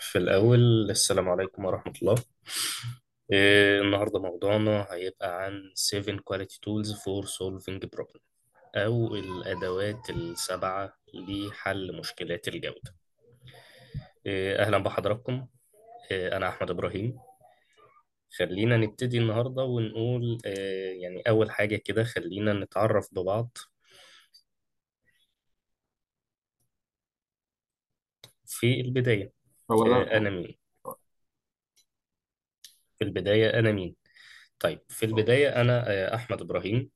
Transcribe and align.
في 0.00 0.16
الأول 0.18 0.90
السلام 0.90 1.28
عليكم 1.28 1.64
ورحمة 1.64 1.92
الله. 2.02 2.14
آه، 3.32 3.80
النهاردة 3.80 4.18
موضوعنا 4.18 4.86
هيبقى 4.90 5.44
عن 5.44 5.72
7 5.74 6.16
quality 6.18 6.54
tools 6.66 6.88
for 6.94 7.26
solving 7.28 7.80
problem 7.96 8.20
أو 8.74 9.14
الأدوات 9.16 10.10
السبعة 10.10 10.94
لحل 11.14 11.96
مشكلات 11.98 12.48
الجودة. 12.48 12.94
آه، 14.26 14.62
أهلا 14.62 14.78
بحضراتكم. 14.78 15.46
آه، 16.12 16.36
أنا 16.36 16.48
أحمد 16.48 16.70
إبراهيم. 16.70 17.18
خلينا 18.38 18.76
نبتدي 18.76 19.18
النهاردة 19.18 19.62
ونقول 19.64 20.38
يعني 21.02 21.22
أول 21.28 21.50
حاجة 21.50 21.76
كده 21.76 22.04
خلينا 22.04 22.52
نتعرف 22.52 23.08
ببعض 23.14 23.58
في 28.48 28.80
البداية. 28.80 29.32
اولا 29.70 29.96
آه، 30.14 30.16
أنا 30.16 30.30
مين؟ 30.30 30.58
في 32.98 33.04
البداية 33.04 33.58
أنا 33.58 33.72
مين؟ 33.72 33.94
طيب 34.60 34.80
في 34.88 35.06
البداية 35.06 35.48
أنا 35.60 35.84
آه، 35.90 36.14
أحمد 36.14 36.40
إبراهيم. 36.40 36.90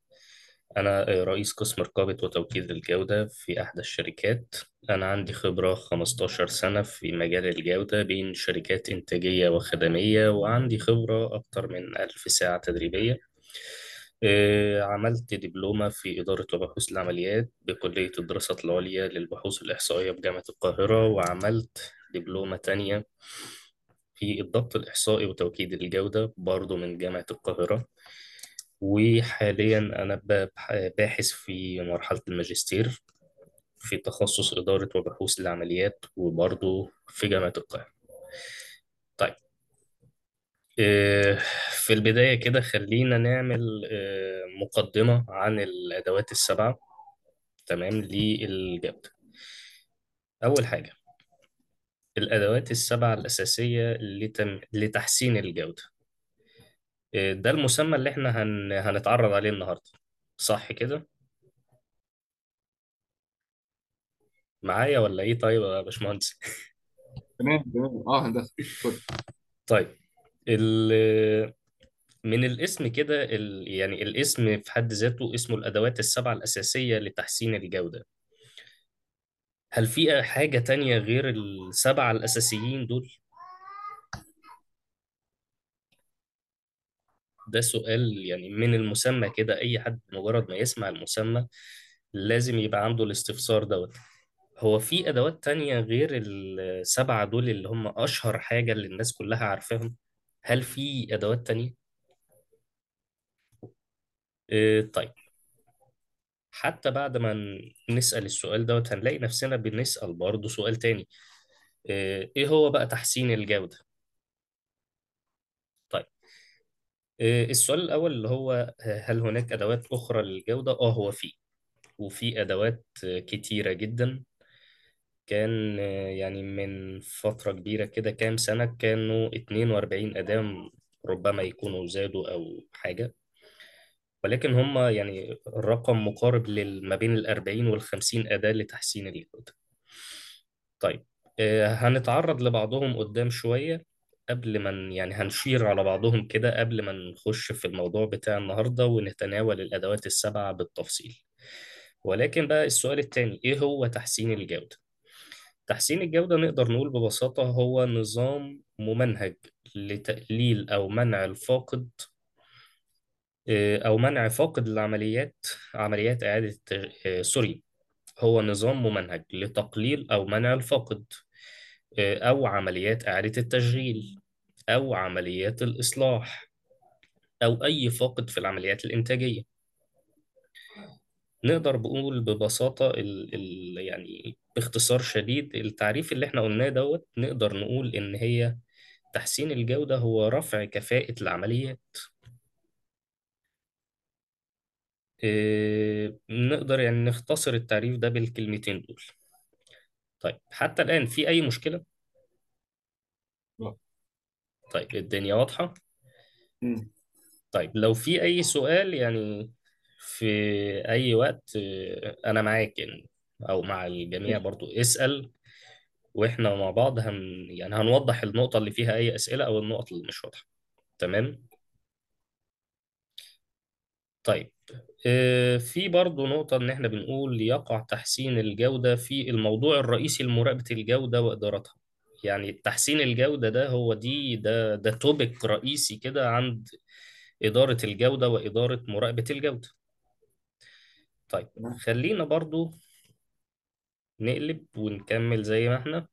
أنا 0.77 1.05
رئيس 1.09 1.53
قسم 1.53 1.83
رقابة 1.83 2.17
وتوكيل 2.23 2.71
الجودة 2.71 3.27
في 3.27 3.63
إحدى 3.63 3.81
الشركات. 3.81 4.55
أنا 4.91 5.07
عندي 5.07 5.33
خبرة 5.33 5.75
15 5.75 6.47
سنة 6.47 6.83
في 6.83 7.13
مجال 7.13 7.47
الجودة 7.47 8.03
بين 8.03 8.35
شركات 8.35 8.89
إنتاجية 8.89 9.49
وخدمية 9.49 10.29
وعندي 10.29 10.79
خبرة 10.79 11.35
أكتر 11.35 11.69
من 11.69 11.97
ألف 11.99 12.23
ساعة 12.27 12.59
تدريبية. 12.59 13.19
آه، 14.25 14.83
عملت 14.83 15.35
دبلومة 15.35 15.89
في 15.89 16.21
إدارة 16.21 16.47
وبحوث 16.55 16.93
العمليات 16.93 17.53
بكلية 17.63 18.13
الدراسات 18.19 18.65
العليا 18.65 19.09
للبحوث 19.09 19.63
الإحصائية 19.63 20.11
بجامعة 20.11 20.45
القاهرة 20.49 21.07
وعملت 21.07 21.93
دبلومة 22.15 22.57
تانية 22.57 23.07
في 24.15 24.41
الضبط 24.41 24.77
الإحصائي 24.77 25.27
وتوكيد 25.27 25.73
الجودة 25.73 26.33
برضو 26.37 26.77
من 26.77 26.99
جامعة 26.99 27.27
القاهرة. 27.31 27.87
وحاليا 28.81 29.79
أنا 29.79 30.21
باحث 30.99 31.29
في 31.31 31.81
مرحلة 31.81 32.21
الماجستير 32.29 33.03
في 33.79 33.97
تخصص 33.97 34.55
إدارة 34.55 34.89
وبحوث 34.95 35.41
العمليات 35.41 36.05
وبرضه 36.17 36.91
في 37.09 37.29
جامعة 37.29 37.53
القاهرة. 37.57 37.93
آه، 40.81 41.39
في 41.71 41.93
البداية 41.93 42.35
كده 42.41 42.61
خلينا 42.61 43.19
نعمل 43.19 43.89
آه، 43.93 44.43
مقدمة 44.63 45.25
عن 45.29 45.61
الأدوات 45.61 46.33
السبعة 46.33 46.79
تمام 47.67 48.01
للجودة 48.03 49.11
أول 50.45 50.67
حاجة 50.67 50.93
الأدوات 52.19 52.71
السبعة 52.71 53.15
الأساسية 53.15 53.93
لتم... 54.01 54.61
لتحسين 54.73 55.37
الجودة. 55.37 55.83
آه، 57.15 57.33
ده 57.33 57.51
المسمى 57.51 57.97
اللي 57.97 58.11
إحنا 58.11 58.43
هن... 58.43 58.73
هنتعرض 58.73 59.33
عليه 59.33 59.51
النهاردة 59.51 59.91
صح 60.37 60.73
كده؟ 60.73 61.07
معايا 64.63 64.99
ولا 64.99 65.23
إيه؟ 65.23 65.39
طيب 65.39 65.63
يا 65.63 65.81
باشمهندس؟ 65.81 66.39
تمام 67.39 67.63
تمام. 67.75 68.05
آه 68.09 68.27
هندسة 68.27 68.55
اتفضل. 68.61 69.01
طيب 69.67 70.02
ال... 70.49 71.53
من 72.25 72.45
الاسم 72.45 72.87
كده 72.87 73.25
ال... 73.25 73.69
يعني 73.69 74.03
الاسم 74.03 74.61
في 74.61 74.73
حد 74.73 74.93
ذاته 74.93 75.35
اسمه 75.35 75.57
الأدوات 75.57 75.99
السبعة 75.99 76.33
الأساسية 76.33 76.99
لتحسين 76.99 77.55
الجودة 77.55 78.07
هل 79.73 79.87
في 79.87 80.23
حاجة 80.23 80.59
تانية 80.59 80.99
غير 80.99 81.29
السبعة 81.31 82.11
الأساسيين 82.11 82.87
دول؟ 82.87 83.11
ده 87.49 87.61
سؤال 87.61 88.27
يعني 88.27 88.49
من 88.51 88.75
المسمى 88.75 89.31
كده 89.31 89.59
أي 89.61 89.81
حد 89.81 90.01
مجرد 90.13 90.51
ما 90.51 90.57
يسمع 90.57 90.89
المسمى 90.89 91.47
لازم 92.15 92.59
يبقى 92.59 92.85
عنده 92.85 93.05
الاستفسار 93.05 93.65
دوت 93.65 93.97
هو 94.59 94.79
في 94.79 95.09
أدوات 95.09 95.45
تانية 95.45 95.81
غير 95.81 96.09
السبعة 96.13 97.25
دول 97.25 97.49
اللي 97.49 97.69
هم 97.69 97.87
أشهر 97.99 98.39
حاجة 98.39 98.73
اللي 98.73 98.87
الناس 98.87 99.13
كلها 99.13 99.45
عارفاهم؟ 99.45 99.97
هل 100.45 100.63
في 100.63 101.15
أدوات 101.15 101.47
تانية؟ 101.47 101.75
إيه 104.53 104.93
طيب. 104.93 105.13
حتى 106.51 106.91
بعد 106.91 107.17
ما 107.17 107.35
نسأل 107.91 108.25
السؤال 108.25 108.67
دوت 108.67 108.93
هنلاقي 108.93 109.19
نفسنا 109.19 109.57
بنسأل 109.57 110.15
برضه 110.15 110.49
سؤال 110.49 110.77
تاني. 110.77 111.09
آه، 111.91 112.31
إيه 112.37 112.49
هو 112.49 112.71
بقى 112.71 112.87
تحسين 112.87 113.31
الجودة؟ 113.31 113.79
طيب. 115.91 116.07
آه، 117.21 117.45
السؤال 117.45 117.81
الأول 117.81 118.13
اللي 118.13 118.29
هو 118.29 118.53
آه، 118.81 118.99
هل 119.07 119.21
هناك 119.21 119.53
أدوات 119.53 119.87
أخرى 119.93 120.23
للجودة؟ 120.23 120.73
آه 120.73 120.93
هو 120.93 121.11
في. 121.11 121.33
وفي 121.99 122.41
أدوات 122.43 122.87
آه، 123.05 123.19
كتيرة 123.21 123.73
جدا. 123.73 124.25
كان 125.27 125.79
يعني 126.19 126.43
من 126.43 127.01
فترة 127.01 127.53
كبيرة 127.53 127.85
كده 127.85 128.11
كام 128.11 128.37
سنة 128.37 128.77
كانوا 128.79 129.31
42 129.37 130.17
أداة 130.17 130.71
ربما 131.07 131.43
يكونوا 131.43 131.87
زادوا 131.87 132.33
أو 132.33 132.67
حاجة. 132.73 133.15
ولكن 134.25 134.55
هم 134.55 134.79
يعني 134.79 135.39
الرقم 135.47 136.07
مقارب 136.09 136.47
لل- 136.47 136.89
ما 136.89 136.97
بين 136.97 137.15
ال 137.15 137.27
40 137.27 137.67
وال 137.67 137.81
50 137.81 138.27
أداة 138.33 138.53
لتحسين 138.53 139.07
الجودة 139.07 139.53
طيب 140.81 141.05
آه، 141.41 141.67
هنتعرض 141.75 142.43
لبعضهم 142.43 142.97
قدام 142.99 143.31
شوية 143.31 143.85
قبل 144.29 144.59
ما 144.59 144.71
يعني 144.95 145.15
هنشير 145.15 145.67
على 145.67 145.85
بعضهم 145.85 146.27
كده 146.27 146.61
قبل 146.61 146.83
ما 146.83 146.93
نخش 146.93 147.53
في 147.53 147.65
الموضوع 147.65 148.05
بتاع 148.07 148.39
النهاردة 148.39 148.87
ونتناول 148.87 149.61
الأدوات 149.61 150.07
السبعة 150.07 150.53
بالتفصيل. 150.53 151.19
ولكن 152.05 152.47
بقى 152.47 152.65
السؤال 152.65 152.99
التاني 152.99 153.41
إيه 153.45 153.59
هو 153.59 153.87
تحسين 153.87 154.33
الجودة؟ 154.33 154.82
تحسين 155.67 156.03
الجودة 156.03 156.37
نقدر 156.37 156.73
نقول 156.73 156.91
ببساطة 156.91 157.43
هو 157.43 157.87
نظام 157.87 158.61
ممنهج 158.79 159.37
لتقليل 159.75 160.71
أو 160.71 160.89
منع 160.89 161.25
الفاقد 161.25 161.89
آه، 163.49 163.79
أو 163.79 163.99
منع 163.99 164.29
فاقد 164.29 164.69
العمليات 164.69 165.47
عمليات 165.75 166.23
إعادة 166.23 166.49
التج- 166.49 167.07
آه، 167.07 167.23
سوري 167.23 167.63
هو 168.21 168.43
نظام 168.43 168.83
ممنهج 168.83 169.25
لتقليل 169.33 170.11
أو 170.11 170.25
منع 170.27 170.55
الفاقد 170.55 171.05
آه، 171.99 172.19
أو 172.19 172.47
عمليات 172.47 173.09
إعادة 173.09 173.43
التشغيل 173.43 174.21
أو 174.69 174.95
عمليات 174.95 175.63
الإصلاح 175.63 176.47
أو 177.43 177.65
أي 177.65 177.91
فاقد 177.91 178.31
في 178.31 178.39
العمليات 178.39 178.85
الإنتاجية. 178.85 179.52
نقدر 181.45 181.77
بقول 181.77 182.21
ببساطة 182.21 182.91
ال 182.91 183.35
ال 183.35 183.79
يعني 183.79 184.37
باختصار 184.57 185.01
شديد 185.03 185.55
التعريف 185.57 186.13
اللي 186.13 186.27
إحنا 186.27 186.41
قلناه 186.41 186.69
دوت 186.69 187.09
نقدر 187.17 187.57
نقول 187.61 187.97
إن 187.97 188.15
هي 188.15 188.57
تحسين 189.15 189.51
الجودة 189.53 189.97
هو 189.97 190.29
رفع 190.29 190.65
كفاءة 190.65 191.15
العمليات 191.23 191.81
آه، 195.25 196.17
نقدر 196.31 196.81
يعني 196.81 196.97
نختصر 197.05 197.55
التعريف 197.55 197.97
ده 197.99 198.09
بالكلمتين 198.09 198.81
دول 198.81 199.03
طيب 200.21 200.39
حتى 200.51 200.83
الآن 200.83 201.07
في 201.07 201.29
أي 201.29 201.41
مشكلة؟ 201.41 201.85
آه 203.61 203.77
طيب 204.73 204.95
الدنيا 204.95 205.35
واضحة؟ 205.35 205.75
مم. 206.63 206.91
طيب 207.53 207.71
لو 207.75 207.95
في 207.95 208.23
أي 208.23 208.43
سؤال 208.43 208.95
يعني 208.95 209.51
في 210.05 210.27
أي 210.89 211.15
وقت 211.15 211.57
أنا 212.27 212.43
معاك 212.43 212.79
يعني 212.79 213.09
أو 213.51 213.63
مع 213.63 213.87
الجميع 213.87 214.39
برضو. 214.39 214.67
اسأل 214.81 215.31
وإحنا 216.15 216.55
مع 216.55 216.71
بعض 216.71 216.99
هن 216.99 217.47
يعني 217.51 217.75
هنوضح 217.75 218.23
النقطة 218.23 218.59
اللي 218.59 218.71
فيها 218.71 218.95
أي 218.97 219.15
أسئلة 219.15 219.45
أو 219.47 219.59
النقط 219.59 219.93
اللي 219.93 220.05
مش 220.09 220.25
واضحة. 220.25 220.45
تمام؟ 220.99 221.47
طيب 224.25 224.51
آه، 225.07 225.59
في 225.59 225.89
برضو 225.89 226.27
نقطة 226.27 226.57
إن 226.57 226.71
إحنا 226.71 226.89
بنقول 226.89 227.41
يقع 227.43 227.81
تحسين 227.81 228.39
الجودة 228.39 228.97
في 228.97 229.31
الموضوع 229.31 229.81
الرئيسي 229.81 230.23
لمراقبة 230.23 230.65
الجودة 230.71 231.23
وإدارتها. 231.23 231.75
يعني 232.25 232.53
تحسين 232.53 233.01
الجودة 233.01 233.49
ده 233.49 233.69
هو 233.69 233.95
دي 233.95 234.37
ده 234.37 234.75
ده 234.77 234.91
توبيك 234.91 235.45
رئيسي 235.45 235.97
كده 235.97 236.29
عند 236.31 236.69
إدارة 237.43 237.77
الجودة 237.85 238.29
وإدارة 238.29 238.85
مراقبة 238.89 239.25
الجودة. 239.31 239.69
طيب 241.33 241.49
خلينا 241.81 242.25
برضو 242.25 242.75
نقلب 244.21 244.67
ونكمل 244.77 245.43
زي 245.43 245.69
ما 245.69 245.77
إحنا 245.77 246.07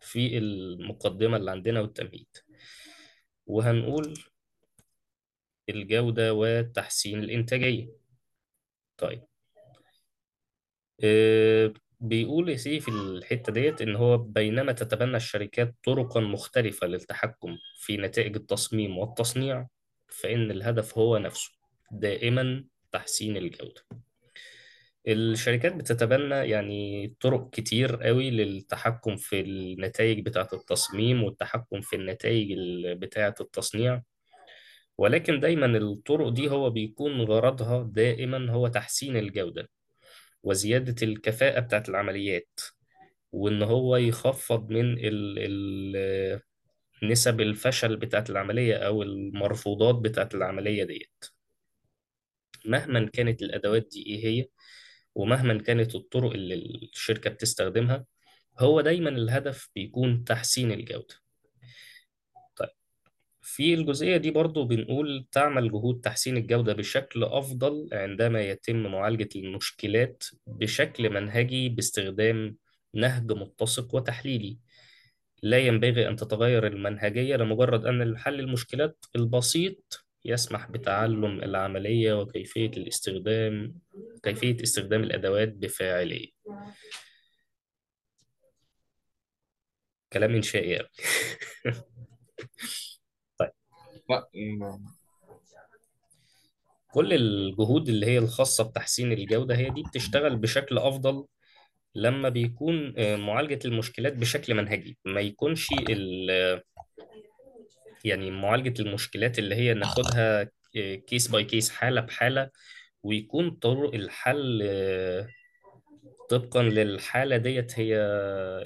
في 0.00 0.38
المقدمة 0.38 1.36
اللي 1.36 1.50
عندنا 1.50 1.80
والتمهيد. 1.80 2.36
وهنقول 3.46 4.14
الجودة 5.68 6.34
وتحسين 6.34 7.18
الإنتاجية. 7.24 7.92
طيب. 8.98 9.22
آه 11.04 11.72
بيقول 12.00 12.48
يا 12.48 12.56
سيدي 12.56 12.80
في 12.80 12.88
الحتة 12.90 13.52
ديت 13.52 13.82
إن 13.82 13.96
هو 13.96 14.18
بينما 14.18 14.72
تتبنى 14.72 15.16
الشركات 15.16 15.74
طرقا 15.84 16.20
مختلفة 16.20 16.86
للتحكم 16.86 17.58
في 17.76 17.96
نتائج 17.96 18.36
التصميم 18.36 18.98
والتصنيع 18.98 19.68
فإن 20.08 20.50
الهدف 20.50 20.98
هو 20.98 21.18
نفسه 21.18 21.50
دائما 21.92 22.64
تحسين 22.92 23.36
الجودة. 23.36 23.82
الشركات 25.08 25.74
بتتبنى 25.74 26.34
يعني 26.34 27.08
طرق 27.20 27.50
كتير 27.50 27.96
قوي 28.02 28.30
للتحكم 28.30 29.16
في 29.16 29.40
النتائج 29.40 30.20
بتاعة 30.26 30.48
التصميم 30.52 31.22
والتحكم 31.22 31.80
في 31.80 31.96
النتائج 31.96 32.52
ال- 32.52 32.94
بتاعة 32.98 33.34
التصنيع. 33.40 34.02
ولكن 34.98 35.40
دايما 35.40 35.66
الطرق 35.66 36.28
دي 36.28 36.50
هو 36.50 36.70
بيكون 36.70 37.20
غرضها 37.20 37.82
دائما 37.92 38.52
هو 38.52 38.68
تحسين 38.68 39.16
الجودة 39.16 39.70
وزيادة 40.42 40.94
الكفاءة 41.06 41.60
بتاعة 41.60 41.84
العمليات 41.88 42.60
وإن 43.32 43.62
هو 43.62 43.96
يخفض 43.96 44.70
من 44.70 44.92
ال 44.98 45.38
ال 45.38 46.40
نسب 47.02 47.40
الفشل 47.40 47.96
بتاعة 47.96 48.24
العملية 48.30 48.74
أو 48.74 49.02
المرفوضات 49.02 49.94
بتاعة 49.94 50.28
العملية 50.34 50.84
ديت. 50.84 51.24
مهما 52.64 53.10
كانت 53.12 53.42
الأدوات 53.42 53.88
دي 53.92 54.06
إيه 54.06 54.26
هي؟ 54.26 54.46
ومهما 55.14 55.58
كانت 55.58 55.94
الطرق 55.94 56.32
اللي 56.32 56.54
الشركة 56.92 57.30
بتستخدمها 57.30 58.04
هو 58.58 58.80
دايما 58.80 59.10
الهدف 59.10 59.70
بيكون 59.74 60.24
تحسين 60.24 60.72
الجودة. 60.72 61.14
طيب 62.56 62.68
في 63.42 63.74
الجزئية 63.74 64.16
دي 64.16 64.30
برضو 64.30 64.64
بنقول 64.64 65.26
تعمل 65.32 65.70
جهود 65.70 66.00
تحسين 66.00 66.36
الجودة 66.36 66.72
بشكل 66.72 67.24
أفضل 67.24 67.88
عندما 67.92 68.40
يتم 68.42 68.82
معالجة 68.82 69.28
المشكلات 69.36 70.24
بشكل 70.46 71.10
منهجي 71.10 71.68
باستخدام 71.68 72.56
نهج 72.94 73.32
متسق 73.32 73.94
وتحليلي. 73.94 74.58
لا 75.42 75.58
ينبغي 75.58 76.08
أن 76.08 76.16
تتغير 76.16 76.66
المنهجية 76.66 77.36
لمجرد 77.36 77.86
أن 77.86 78.02
الحل 78.02 78.40
المشكلات 78.40 79.04
البسيط 79.16 80.04
يسمح 80.24 80.70
بتعلم 80.70 81.24
العملية 81.42 82.12
وكيفية 82.20 82.66
الاستخدام 82.66 83.74
كيفية 84.22 84.62
استخدام 84.62 85.02
الأدوات 85.02 85.48
بفاعلية 85.48 86.28
كلام 90.12 90.34
إنشائي 90.34 90.70
يعني. 90.70 90.88
طيب. 93.38 93.50
كل 96.92 97.12
الجهود 97.12 97.88
اللي 97.88 98.06
هي 98.06 98.18
الخاصة 98.18 98.64
بتحسين 98.64 99.12
الجودة 99.12 99.56
هي 99.56 99.70
دي 99.70 99.82
بتشتغل 99.82 100.36
بشكل 100.36 100.78
أفضل 100.78 101.26
لما 101.94 102.28
بيكون 102.28 102.94
آه، 102.98 103.16
معالجة 103.16 103.58
المشكلات 103.64 104.12
بشكل 104.12 104.54
منهجي. 104.54 104.98
ما 105.04 105.20
يكونش 105.20 105.68
ال- 105.90 106.62
يعني 108.04 108.30
معالجة 108.30 108.82
المشكلات 108.82 109.38
اللي 109.38 109.54
هي 109.54 109.74
ناخدها 109.74 110.50
case 111.06 111.28
by 111.28 111.44
case 111.44 111.70
حالة 111.70 112.00
بحالة 112.00 112.50
ويكون 113.02 113.50
طرق 113.50 113.94
الحل 113.94 114.60
آه، 114.64 115.28
طبقا 116.30 116.62
للحالة 116.62 117.36
ديت 117.36 117.78
هي 117.78 117.96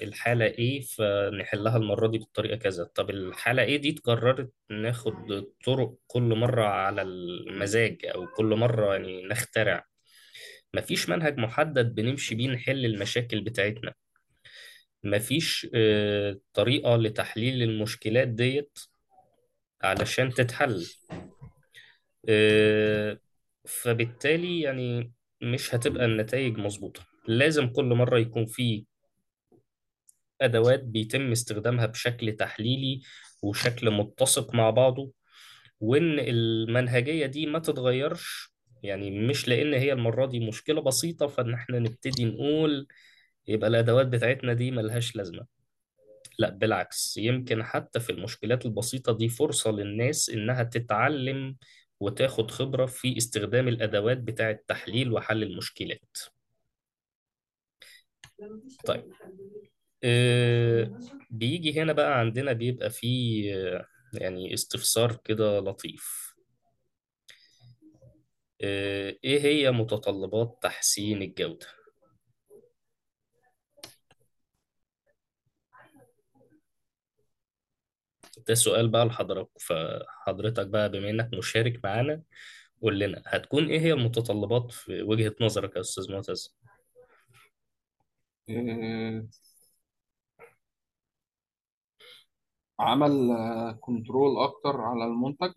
الحالة 0.03 0.45
إيه 0.45 0.81
فنحلها 0.81 1.77
المرة 1.77 2.07
دي 2.07 2.17
بالطريقة 2.17 2.55
كذا. 2.57 2.83
طب 2.83 3.09
الحالة 3.09 3.63
إيه 3.63 3.77
دي 3.77 3.89
اتكررت 3.89 4.51
ناخد 4.69 5.45
طرق 5.65 5.95
كل 6.07 6.23
مرة 6.35 6.63
على 6.65 7.01
المزاج 7.01 8.05
أو 8.05 8.27
كل 8.27 8.45
مرة 8.45 8.93
يعني 8.93 9.23
نخترع. 9.27 9.85
مفيش 10.73 11.09
منهج 11.09 11.37
محدد 11.37 11.95
بنمشي 11.95 12.35
بيه 12.35 12.47
نحل 12.49 12.85
المشاكل 12.85 13.41
بتاعتنا. 13.41 13.93
مفيش 15.03 15.67
آه، 15.75 16.37
طريقة 16.53 16.95
لتحليل 16.97 17.63
المشكلات 17.63 18.27
ديت 18.27 18.79
علشان 19.83 20.33
تتحل. 20.33 20.85
آه، 22.29 23.19
فبالتالي 23.65 24.61
يعني 24.61 25.11
مش 25.41 25.75
هتبقى 25.75 26.05
النتائج 26.05 26.57
مظبوطة. 26.57 27.01
لازم 27.27 27.67
كل 27.67 27.85
مرة 27.85 28.19
يكون 28.19 28.45
في 28.45 28.85
أدوات 30.41 30.83
بيتم 30.83 31.31
استخدامها 31.31 31.85
بشكل 31.85 32.31
تحليلي 32.33 33.01
وشكل 33.43 33.91
متسق 33.91 34.55
مع 34.55 34.69
بعضه 34.69 35.11
وإن 35.79 36.19
المنهجية 36.19 37.25
دي 37.25 37.45
ما 37.45 37.59
تتغيرش. 37.59 38.53
يعني 38.83 39.27
مش 39.27 39.47
لأن 39.47 39.73
هي 39.73 39.93
المرة 39.93 40.25
دي 40.25 40.39
مشكلة 40.47 40.81
بسيطة 40.81 41.27
فإن 41.27 41.53
إحنا 41.53 41.79
نبتدي 41.79 42.25
نقول 42.25 42.87
يبقى 43.47 43.67
الأدوات 43.69 44.07
بتاعتنا 44.07 44.53
دي 44.53 44.71
ملهاش 44.71 45.15
لازمة. 45.15 45.45
لا 46.39 46.49
بالعكس 46.49 47.17
يمكن 47.17 47.63
حتى 47.63 47.99
في 47.99 48.09
المشكلات 48.11 48.65
البسيطة 48.65 49.17
دي 49.17 49.29
فرصة 49.29 49.71
للناس 49.71 50.29
إنها 50.29 50.63
تتعلم 50.63 51.55
وتاخد 51.99 52.51
خبرة 52.51 52.85
في 52.85 53.17
استخدام 53.17 53.67
الأدوات 53.67 54.17
بتاعة 54.17 54.59
تحليل 54.67 55.11
وحل 55.13 55.43
المشكلات. 55.43 56.17
طيب. 58.85 59.03
آه، 60.03 60.91
بيجي 61.31 61.81
هنا 61.81 61.93
بقى 61.93 62.19
عندنا 62.19 62.53
بيبقى 62.53 62.89
فيه 62.89 63.55
آه، 63.55 63.85
يعني 64.13 64.53
استفسار 64.53 65.15
كده 65.25 65.59
لطيف. 65.59 66.35
آه، 68.61 69.15
إيه 69.23 69.41
هي 69.41 69.71
متطلبات 69.71 70.59
تحسين 70.63 71.21
الجودة؟ 71.21 71.67
ده 78.47 78.53
سؤال 78.53 78.87
بقى 78.87 79.05
لحضرتك 79.05 79.49
فحضرتك 79.59 80.67
بقى 80.67 80.91
بما 80.91 81.09
إنك 81.09 81.29
مشارك 81.33 81.79
معانا 81.83 82.21
قول 82.81 82.99
لنا 82.99 83.21
هتكون 83.25 83.67
إيه 83.67 83.79
هي 83.79 83.93
المتطلبات 83.93 84.71
في 84.71 85.01
وجهة 85.01 85.35
نظرك 85.41 85.75
يا 85.75 85.81
أستاذ 85.81 86.11
معتز؟ 86.11 86.55
آه، 88.49 89.25
عمل 92.79 93.31
آه، 93.31 93.71
كنترول 93.81 94.37
أكتر 94.43 94.81
على 94.81 95.05
المنتج 95.05 95.53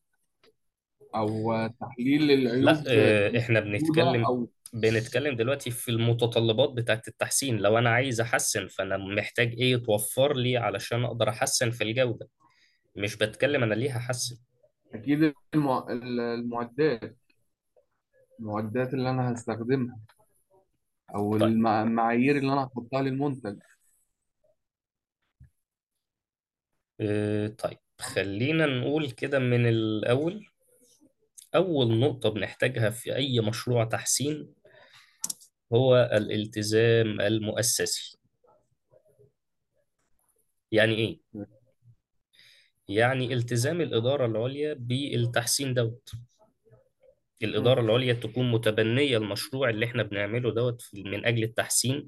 أو 1.15 1.53
آه، 1.53 1.75
تحليل 1.81 2.27
لا 2.27 2.35
العيوب 2.35 2.85
آه، 2.89 3.29
آه، 3.37 3.39
إحنا 3.39 3.61
موجودة 3.61 3.79
بنتكلم 3.79 4.25
أو 4.25 4.49
بنتكلم 4.73 5.37
دلوقتي 5.37 5.71
في 5.71 5.91
المتطلبات 5.91 6.71
بتاعت 6.71 7.09
التحسين 7.09 7.57
لو 7.57 7.79
أنا 7.79 7.91
عايز 7.91 8.21
أحسن 8.21 8.69
فأنا 8.69 8.97
محتاج 8.97 9.53
إيه 9.53 9.73
يتوفر 9.73 10.37
لي 10.37 10.57
علشان 10.57 11.05
أقدر 11.05 11.29
أحسن 11.29 11.71
في 11.71 11.85
الجودة 11.85 12.29
مش 12.99 13.17
بتكلم 13.17 13.63
أنا 13.63 13.75
ليه 13.75 13.97
هحسن؟ 13.97 14.37
أكيد 14.95 15.35
المع... 15.55 15.87
المعدات. 15.91 17.17
المعدات 18.41 18.95
اللي 18.95 19.11
أنا 19.11 19.33
هستخدمها 19.35 19.99
أو 21.15 21.39
طيب. 21.39 21.49
المع- 21.49 21.83
المعايير 21.83 22.37
اللي 22.39 22.53
أنا 22.53 22.65
هحطها 22.65 23.03
للمنتج. 23.03 23.59
آه، 27.01 27.47
طيب. 27.49 27.79
خلينا 28.01 28.67
نقول 28.67 29.11
كده 29.11 29.39
من 29.39 29.67
الأول 29.69 30.47
أول 31.55 32.01
نقطة 32.01 32.29
بنحتاجها 32.29 32.91
في 32.91 33.17
أي 33.17 33.41
مشروع 33.41 33.85
تحسين 33.85 34.55
هو 35.73 36.11
الالتزام 36.13 37.21
المؤسسي. 37.21 38.19
يعني 40.73 40.95
إيه؟ 40.95 41.21
يعني 42.89 43.35
التزام 43.35 43.81
الإدارة 43.81 44.27
العليا 44.27 44.75
بالتحسين 44.75 45.75
دوت. 45.75 46.11
الإدارة. 47.43 47.81
العليا 47.81 48.13
تكون 48.13 48.51
متبنية 48.51 49.17
المشروع 49.17 49.71
اللي 49.71 49.87
إحنا 49.87 50.03
بنعمله 50.03 50.51
دوت 50.53 50.89
من 50.95 51.27
أجل 51.27 51.43
التحسين 51.43 52.07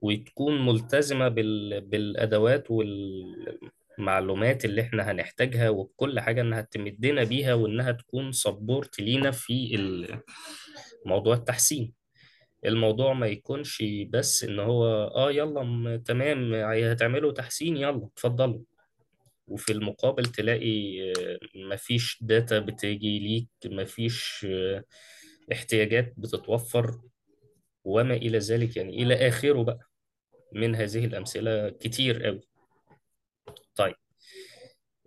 وتكون 0.00 0.66
ملتزمة 0.66 1.28
بال... 1.28 1.80
بالأدوات 1.80 2.66
والمعلومات 2.70 4.64
اللي 4.64 4.80
إحنا 4.82 5.10
هنحتاجها 5.10 5.68
وبكل 5.70 6.20
حاجة 6.20 6.40
إنها 6.40 6.60
تمدنا 6.60 7.24
بيها 7.24 7.54
وإنها 7.54 7.92
تكون 7.92 8.32
support 8.32 9.00
لينا 9.00 9.30
في 9.30 9.76
موضوع 11.06 11.34
التحسين. 11.34 11.92
الموضوع 12.64 13.12
ما 13.12 13.26
يكونش 13.26 13.84
بس 14.08 14.44
إن 14.44 14.58
هو 14.58 14.84
آه 15.14 15.32
يلا 15.32 15.96
تمام 16.06 16.54
هتعملوا 16.54 17.32
تحسين 17.32 17.76
يلا 17.76 18.08
اتفضلوا. 18.14 18.60
وفي 19.50 19.72
المقابل 19.72 20.24
تلاقي 20.26 21.02
آه، 21.12 21.38
مفيش 21.54 22.18
data 22.20 22.58
بتيجي 22.58 23.18
ليك 23.18 23.48
مفيش 23.66 24.46
آه، 24.50 24.84
احتياجات 25.52 26.14
بتتوفر 26.16 27.00
وما 27.84 28.14
إلى 28.14 28.38
ذلك. 28.38 28.76
يعني 28.76 29.02
إلى 29.02 29.28
آخره 29.28 29.62
بقى 29.62 29.90
من 30.52 30.74
هذه 30.74 31.04
الأمثلة 31.04 31.68
كتير 31.70 32.22
قوي. 32.24 32.40
طيب 33.74 33.94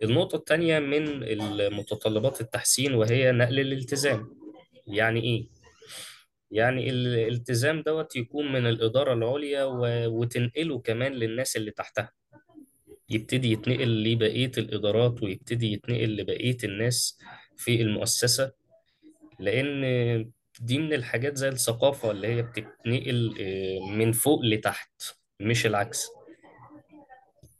النقطة 0.02 0.36
التانية 0.36 0.78
من 0.78 1.22
المتطلبات 1.22 2.40
التحسين 2.40 2.94
وهي 2.94 3.32
نقل 3.32 3.60
الالتزام. 3.60 4.36
يعني 4.86 5.22
إيه؟ 5.22 5.48
يعني 6.50 6.90
الالتزام 6.90 7.82
دوت 7.82 8.16
يكون 8.16 8.52
من 8.52 8.66
الإدارة 8.66 9.12
العليا 9.14 9.64
وتنقله 10.06 10.78
كمان 10.80 11.12
للناس 11.12 11.56
اللي 11.56 11.70
تحتها. 11.70 12.12
يبتدي 13.10 13.52
يتنقل 13.52 14.04
لبقية 14.04 14.52
الإدارات 14.58 15.22
ويبتدي 15.22 15.72
يتنقل 15.72 16.16
لبقية 16.16 16.56
الناس 16.64 17.18
في 17.56 17.82
المؤسسة 17.82 18.52
لأن 19.38 20.30
دي 20.60 20.78
من 20.78 20.92
الحاجات 20.92 21.36
زي 21.36 21.48
الثقافة 21.48 22.10
اللي 22.10 22.28
هي 22.28 22.42
بتتنقل 22.42 23.34
آه، 23.40 23.90
من 23.90 24.12
فوق 24.12 24.40
لتحت 24.44 25.02
مش 25.40 25.66
العكس. 25.66 26.08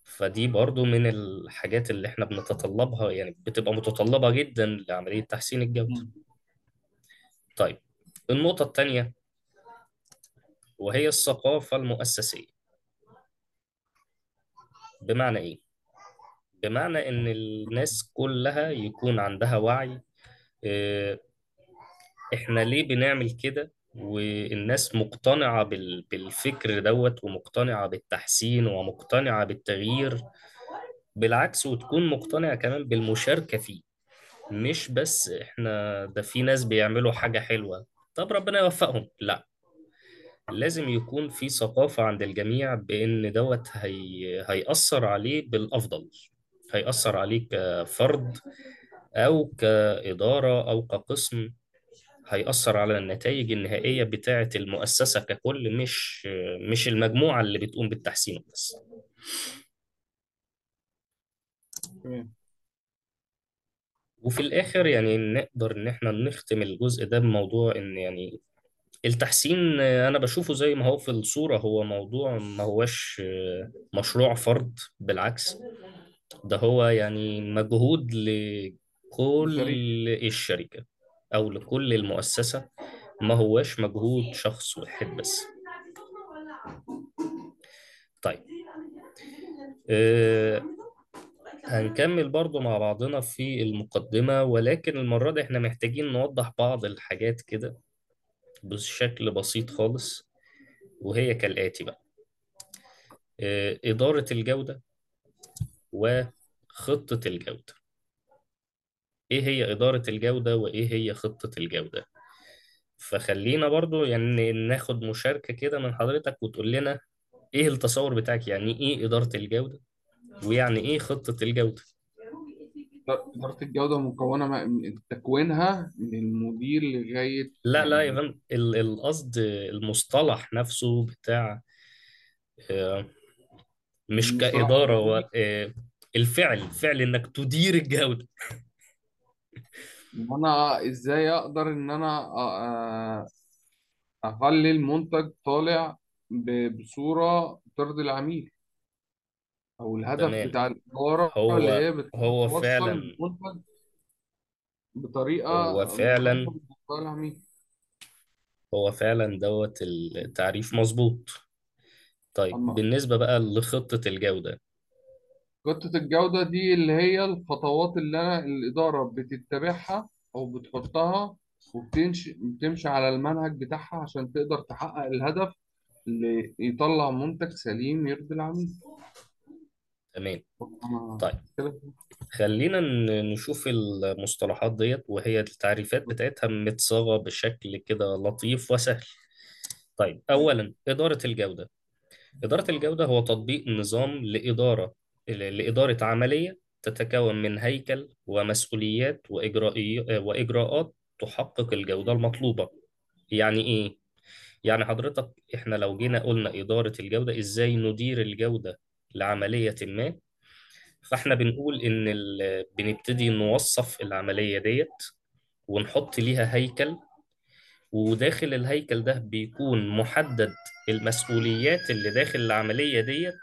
فدي 0.04 0.46
برضو 0.46 0.84
من 0.84 1.06
الحاجات 1.06 1.90
اللي 1.90 2.08
إحنا 2.08 2.24
بنتطلبها 2.24 3.10
يعني 3.10 3.36
بتبقى 3.46 3.74
متطلبة 3.74 4.30
جدا 4.30 4.66
لعملية 4.88 5.20
تحسين 5.24 5.62
الجودة. 5.62 6.06
طيب 7.56 7.78
النقطة 8.30 8.62
التانية 8.62 9.12
وهي 10.78 11.08
الثقافة 11.08 11.76
المؤسسية. 11.76 12.53
بمعنى 15.06 15.38
إيه؟ 15.38 15.60
بمعنى 16.62 17.08
إن 17.08 17.28
الناس 17.28 18.10
كلها 18.14 18.70
يكون 18.70 19.18
عندها 19.18 19.56
وعي 19.56 20.00
آه، 20.64 21.18
إحنا 22.34 22.60
ليه 22.60 22.88
بنعمل 22.88 23.30
كده؟ 23.30 23.72
والناس 23.94 24.94
مقتنعة 24.94 25.62
بال- 25.62 26.06
بالفكر 26.10 26.78
دوت 26.78 27.24
ومقتنعة 27.24 27.86
بالتحسين 27.86 28.66
ومقتنعة 28.66 29.44
بالتغيير 29.44 30.20
بالعكس 31.16 31.66
وتكون 31.66 32.06
مقتنعة 32.06 32.54
كمان 32.54 32.84
بالمشاركة 32.84 33.58
فيه. 33.58 33.82
مش 34.50 34.90
بس 34.90 35.28
إحنا 35.30 36.04
ده 36.06 36.22
في 36.22 36.42
ناس 36.42 36.64
بيعملوا 36.64 37.12
حاجة 37.12 37.38
حلوة 37.38 37.86
طب 38.14 38.32
ربنا 38.32 38.58
يوفقهم 38.58 39.08
لا. 39.20 39.46
لازم 40.52 40.88
يكون 40.88 41.28
في 41.28 41.48
ثقافة 41.48 42.02
عند 42.02 42.22
الجميع 42.22 42.74
بإن 42.74 43.32
دوت 43.32 43.68
هي... 43.72 44.44
هيأثر 44.48 45.04
عليه 45.04 45.48
بالأفضل 45.50 46.10
هيأثر 46.74 47.16
عليه 47.16 47.48
كفرد 47.50 48.38
أو 49.16 49.46
كإدارة 49.58 50.70
أو 50.70 50.86
كقسم 50.86 51.50
هيأثر 52.28 52.76
على 52.76 52.98
النتائج 52.98 53.52
النهائية 53.52 54.04
بتاعة 54.04 54.48
المؤسسة 54.56 55.20
ككل 55.20 55.76
مش 55.76 56.28
مش 56.70 56.88
المجموعة 56.88 57.40
اللي 57.40 57.58
بتقوم 57.58 57.88
بالتحسين 57.88 58.44
بس 58.52 58.76
وفي 64.22 64.40
الآخر 64.40 64.86
يعني 64.86 65.16
نقدر 65.18 65.76
إن 65.76 65.88
إحنا 65.88 66.10
نختم 66.12 66.62
الجزء 66.62 67.04
ده 67.04 67.18
بموضوع 67.18 67.76
إن 67.76 67.98
يعني 67.98 68.40
التحسين 69.04 69.80
أنا 69.80 70.18
بشوفه 70.18 70.54
زي 70.54 70.74
ما 70.74 70.86
هو 70.86 70.98
في 70.98 71.10
الصورة 71.10 71.58
هو 71.58 71.82
موضوع 71.84 72.38
ما 72.38 72.64
هوش 72.64 73.22
مشروع 73.94 74.34
فرد 74.34 74.78
بالعكس. 75.00 75.56
ده 76.44 76.56
هو 76.56 76.86
يعني 76.86 77.40
مجهود 77.40 78.14
لكل 78.14 79.60
الشركة 80.26 80.84
أو 81.34 81.50
لكل 81.50 81.94
المؤسسة. 81.94 82.68
ما 83.22 83.34
هواش 83.34 83.80
مجهود 83.80 84.34
شخص 84.34 84.78
واحد 84.78 85.06
بس. 85.16 85.42
طيب. 88.22 88.40
أه 89.90 90.62
هنكمل 91.66 92.28
برضو 92.28 92.60
مع 92.60 92.78
بعضنا 92.78 93.20
في 93.20 93.62
المقدمة 93.62 94.42
ولكن 94.42 94.96
المرة 94.98 95.30
دي 95.30 95.42
إحنا 95.42 95.58
محتاجين 95.58 96.12
نوضح 96.12 96.52
بعض 96.58 96.84
الحاجات 96.84 97.40
كده. 97.40 97.76
بشكل 98.64 99.30
بسيط 99.30 99.70
خالص 99.70 100.28
وهي 101.00 101.34
كالآتي 101.34 101.84
بقى. 101.84 102.02
أه 103.40 103.80
إدارة 103.84 104.24
الجودة 104.32 104.82
وخطة 105.92 107.28
الجودة. 107.28 107.74
إيه 109.30 109.42
هي 109.42 109.72
إدارة 109.72 110.02
الجودة 110.08 110.56
وإيه 110.56 110.92
هي 110.92 111.14
خطة 111.14 111.50
الجودة؟ 111.58 112.06
فخلينا 112.98 113.68
برضو 113.68 114.04
يعني 114.04 114.52
ناخد 114.52 115.04
مشاركة 115.04 115.54
كده 115.54 115.78
من 115.78 115.94
حضرتك 115.94 116.36
وتقول 116.42 116.72
لنا 116.72 117.00
إيه 117.54 117.68
التصور 117.68 118.14
بتاعك؟ 118.14 118.48
يعني 118.48 118.80
إيه 118.80 119.06
إدارة 119.06 119.30
الجودة؟ 119.34 119.80
ويعني 120.44 120.80
إيه 120.80 120.98
خطة 120.98 121.44
الجودة؟ 121.44 121.82
إدارة 123.08 123.56
الجودة 123.62 123.98
مكونة 123.98 124.46
من 124.66 124.94
تكوينها 125.10 125.92
من 125.98 126.18
المدير 126.18 126.82
لغاية 126.82 127.50
لا 127.64 127.84
لا 127.84 128.02
يا 128.02 128.12
فندم. 128.12 128.38
ال- 128.52 128.76
القصد 128.76 129.38
المصطلح 129.38 130.52
نفسه 130.52 131.06
بتاع 131.06 131.60
آه، 132.70 133.06
مش 134.08 134.30
المصطلح 134.30 134.50
كإدارة 134.52 134.94
هو 134.96 135.28
آه، 135.34 135.74
الفعل 136.16 136.58
فعل 136.60 137.02
إنك 137.02 137.26
تدير 137.36 137.74
الجودة. 137.74 138.28
إن 140.14 140.28
أنا 140.32 140.86
إزاي 140.88 141.30
أقدر 141.30 141.62
إن 141.72 141.90
أنا 141.90 142.20
أ- 142.24 143.28
أ- 143.28 143.32
أخلي 144.24 144.70
المنتج 144.70 145.30
طالع 145.44 145.96
ب- 146.30 146.78
بصورة 146.82 147.60
ترضي 147.76 148.02
العميل؟ 148.02 148.50
أو 149.80 149.96
الهدف 149.96 150.20
تمام. 150.28 150.48
بتاع 150.48 150.66
الإدارة 150.66 151.32
اللي 151.36 151.68
هو 151.68 151.72
هي 151.72 151.88
هو 152.14 152.46
بتوصل 152.46 152.62
فعلا 152.62 152.92
المنتج 152.92 153.60
بطريقة 154.94 155.70
هو 155.70 155.84
مختلفة 155.84 155.96
فعلا 155.96 156.32
بالنسبة 156.32 157.00
للعميل 157.00 157.36
هو 158.74 158.90
فعلا 158.90 159.38
دوت 159.38 159.82
التعريف 159.82 160.74
مظبوط. 160.74 161.30
طيب 162.34 162.54
أما 162.54 162.72
بالنسبة 162.72 163.16
بقى 163.16 163.38
لخطة 163.38 164.08
الجودة. 164.08 164.60
خطة 165.66 165.96
الجودة 165.96 166.42
دي 166.42 166.74
اللي 166.74 166.92
هي 166.92 167.24
الخطوات 167.24 167.96
اللي 167.96 168.20
أنا 168.20 168.38
الإدارة 168.38 169.04
بتتبعها 169.04 170.08
أو 170.34 170.46
بتحطها 170.46 171.36
وبتمشي 171.74 172.38
بتمشي 172.40 172.88
على 172.88 173.08
المنهج 173.08 173.64
بتاعها 173.64 173.96
عشان 173.96 174.32
تقدر 174.32 174.60
تحقق 174.60 175.06
الهدف 175.06 175.54
اللي 176.08 176.54
يطلع 176.58 177.10
منتج 177.10 177.50
سليم 177.50 178.06
يرضي 178.06 178.34
العميل. 178.34 178.80
تمام. 180.14 180.42
أنا 180.84 181.18
طيب. 181.20 181.80
خلينا 182.30 182.80
ن- 182.80 183.32
نشوف 183.32 183.68
المصطلحات 183.68 184.72
ديت 184.72 185.04
وهي 185.08 185.40
التعريفات 185.40 186.04
بتاعتها 186.08 186.46
متصاغة 186.46 187.16
بشكل 187.16 187.76
كده 187.76 188.14
لطيف 188.16 188.70
وسهل. 188.70 189.04
طيب 189.96 190.22
أولا 190.30 190.74
إدارة 190.88 191.18
الجودة. 191.24 191.70
إدارة 192.44 192.70
الجودة 192.70 193.04
هو 193.04 193.20
تطبيق 193.20 193.68
نظام 193.68 194.10
لإدارة 194.24 194.94
ل- 195.28 195.56
لإدارة 195.58 195.96
عملية 196.04 196.58
تتكون 196.82 197.42
من 197.42 197.58
هيكل 197.58 198.08
ومسؤوليات 198.26 199.26
وإجرائي 199.30 200.00
وإجراءات 200.18 200.94
تحقق 201.18 201.72
الجودة 201.72 202.12
المطلوبة. 202.12 202.68
يعني 203.30 203.60
إيه؟ 203.66 203.96
يعني 204.64 204.84
حضرتك 204.84 205.30
إحنا 205.54 205.76
لو 205.76 205.96
جينا 205.96 206.18
قلنا 206.18 206.50
إدارة 206.60 206.92
الجودة 207.00 207.38
إزاي 207.38 207.76
ندير 207.76 208.20
الجودة؟ 208.20 208.78
لعملية 209.14 209.74
ما. 209.82 210.14
فاحنا 211.10 211.34
بنقول 211.34 211.80
إن 211.82 212.08
ال... 212.08 212.64
بنبتدي 212.78 213.28
نوصف 213.28 214.00
العملية 214.00 214.58
ديت 214.58 214.88
ونحط 215.68 216.18
ليها 216.18 216.54
هيكل 216.54 216.96
وداخل 217.92 218.54
الهيكل 218.54 219.02
ده 219.04 219.12
بيكون 219.12 219.88
محدد 219.88 220.54
المسؤوليات 220.88 221.90
اللي 221.90 222.10
داخل 222.10 222.40
العملية 222.40 223.00
ديت 223.00 223.34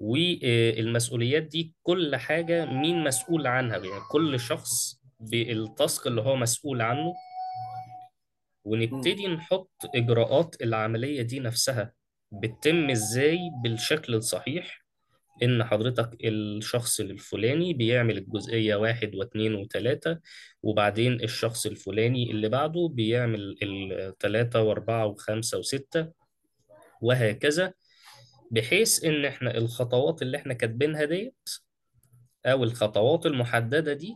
والمسؤوليات 0.00 1.42
دي 1.42 1.74
كل 1.82 2.16
حاجة 2.16 2.64
مين 2.64 3.04
مسؤول 3.04 3.46
عنها؟ 3.46 3.76
يعني 3.76 4.00
كل 4.10 4.40
شخص 4.40 5.00
بالتاسك 5.20 6.06
اللي 6.06 6.20
هو 6.20 6.36
مسؤول 6.36 6.82
عنه. 6.82 7.14
ونبتدي 8.64 9.26
نحط 9.28 9.70
إجراءات 9.94 10.56
العملية 10.62 11.22
دي 11.22 11.40
نفسها. 11.40 11.92
بتتم 12.42 12.90
إزاي 12.90 13.38
بالشكل 13.62 14.14
الصحيح 14.14 14.84
إن 15.42 15.64
حضرتك 15.64 16.10
الشخص 16.24 17.00
الفلاني 17.00 17.74
بيعمل 17.74 18.18
الجزئية 18.18 18.76
واحد 18.76 19.14
واثنين 19.14 19.54
وثلاثة 19.54 20.20
وبعدين 20.62 21.12
الشخص 21.22 21.66
الفلاني 21.66 22.30
اللي 22.30 22.48
بعده 22.48 22.88
بيعمل 22.92 23.56
الثلاثة 23.62 24.62
وأربعة 24.62 25.06
وخمسة 25.06 25.58
وستة 25.58 26.08
وهكذا 27.00 27.72
بحيث 28.50 29.04
إن 29.04 29.24
إحنا 29.24 29.56
الخطوات 29.58 30.22
اللي 30.22 30.36
إحنا 30.36 30.54
كاتبينها 30.54 31.04
ديت 31.04 31.48
أو 32.46 32.64
الخطوات 32.64 33.26
المحددة 33.26 33.92
دي 33.92 34.14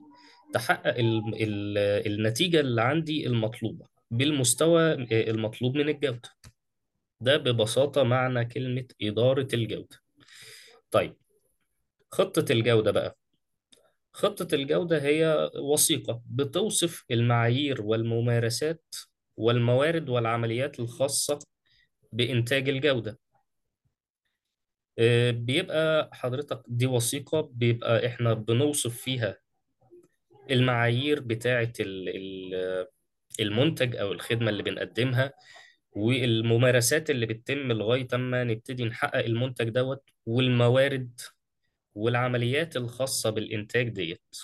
تحقق 0.54 0.98
ال 0.98 1.22
ال 1.42 1.78
النتيجة 2.12 2.60
اللي 2.60 2.82
عندي 2.82 3.26
المطلوبة 3.26 3.86
بالمستوى 4.10 4.92
المطلوب 5.12 5.76
من 5.76 5.88
الجودة. 5.88 6.28
ده 7.20 7.36
ببساطة 7.36 8.02
معنى 8.02 8.44
كلمة 8.44 8.84
إدارة 9.02 9.48
الجودة. 9.54 9.96
طيب 10.90 11.16
خطة 12.10 12.52
الجودة 12.52 12.90
بقى. 12.90 13.16
خطة 14.12 14.54
الجودة 14.54 15.02
هي 15.02 15.50
وثيقة 15.56 16.22
بتوصف 16.26 17.04
المعايير 17.10 17.82
والممارسات 17.82 18.94
والموارد 19.36 20.08
والعمليات 20.08 20.80
الخاصة 20.80 21.38
بإنتاج 22.12 22.68
الجودة. 22.68 23.18
آه، 24.98 25.30
بيبقى 25.30 26.10
حضرتك 26.12 26.62
دي 26.68 26.86
وثيقة 26.86 27.40
بيبقى 27.52 28.06
إحنا 28.06 28.34
بنوصف 28.34 28.96
فيها 29.00 29.38
المعايير 30.50 31.20
بتاعة 31.20 31.72
ال- 31.80 32.08
ال- 32.08 32.86
المنتج 33.40 33.96
أو 33.96 34.12
الخدمة 34.12 34.50
اللي 34.50 34.62
بنقدمها 34.62 35.32
والممارسات 35.98 37.10
اللي 37.10 37.26
بتتم 37.26 37.72
لغاية 37.72 38.08
أما 38.14 38.44
نبتدي 38.44 38.84
نحقق 38.84 39.16
المنتج 39.24 39.68
دوت 39.68 40.10
والموارد 40.26 41.20
والعمليات 41.94 42.76
الخاصة 42.76 43.30
بالإنتاج 43.30 43.88
ديت. 43.88 44.36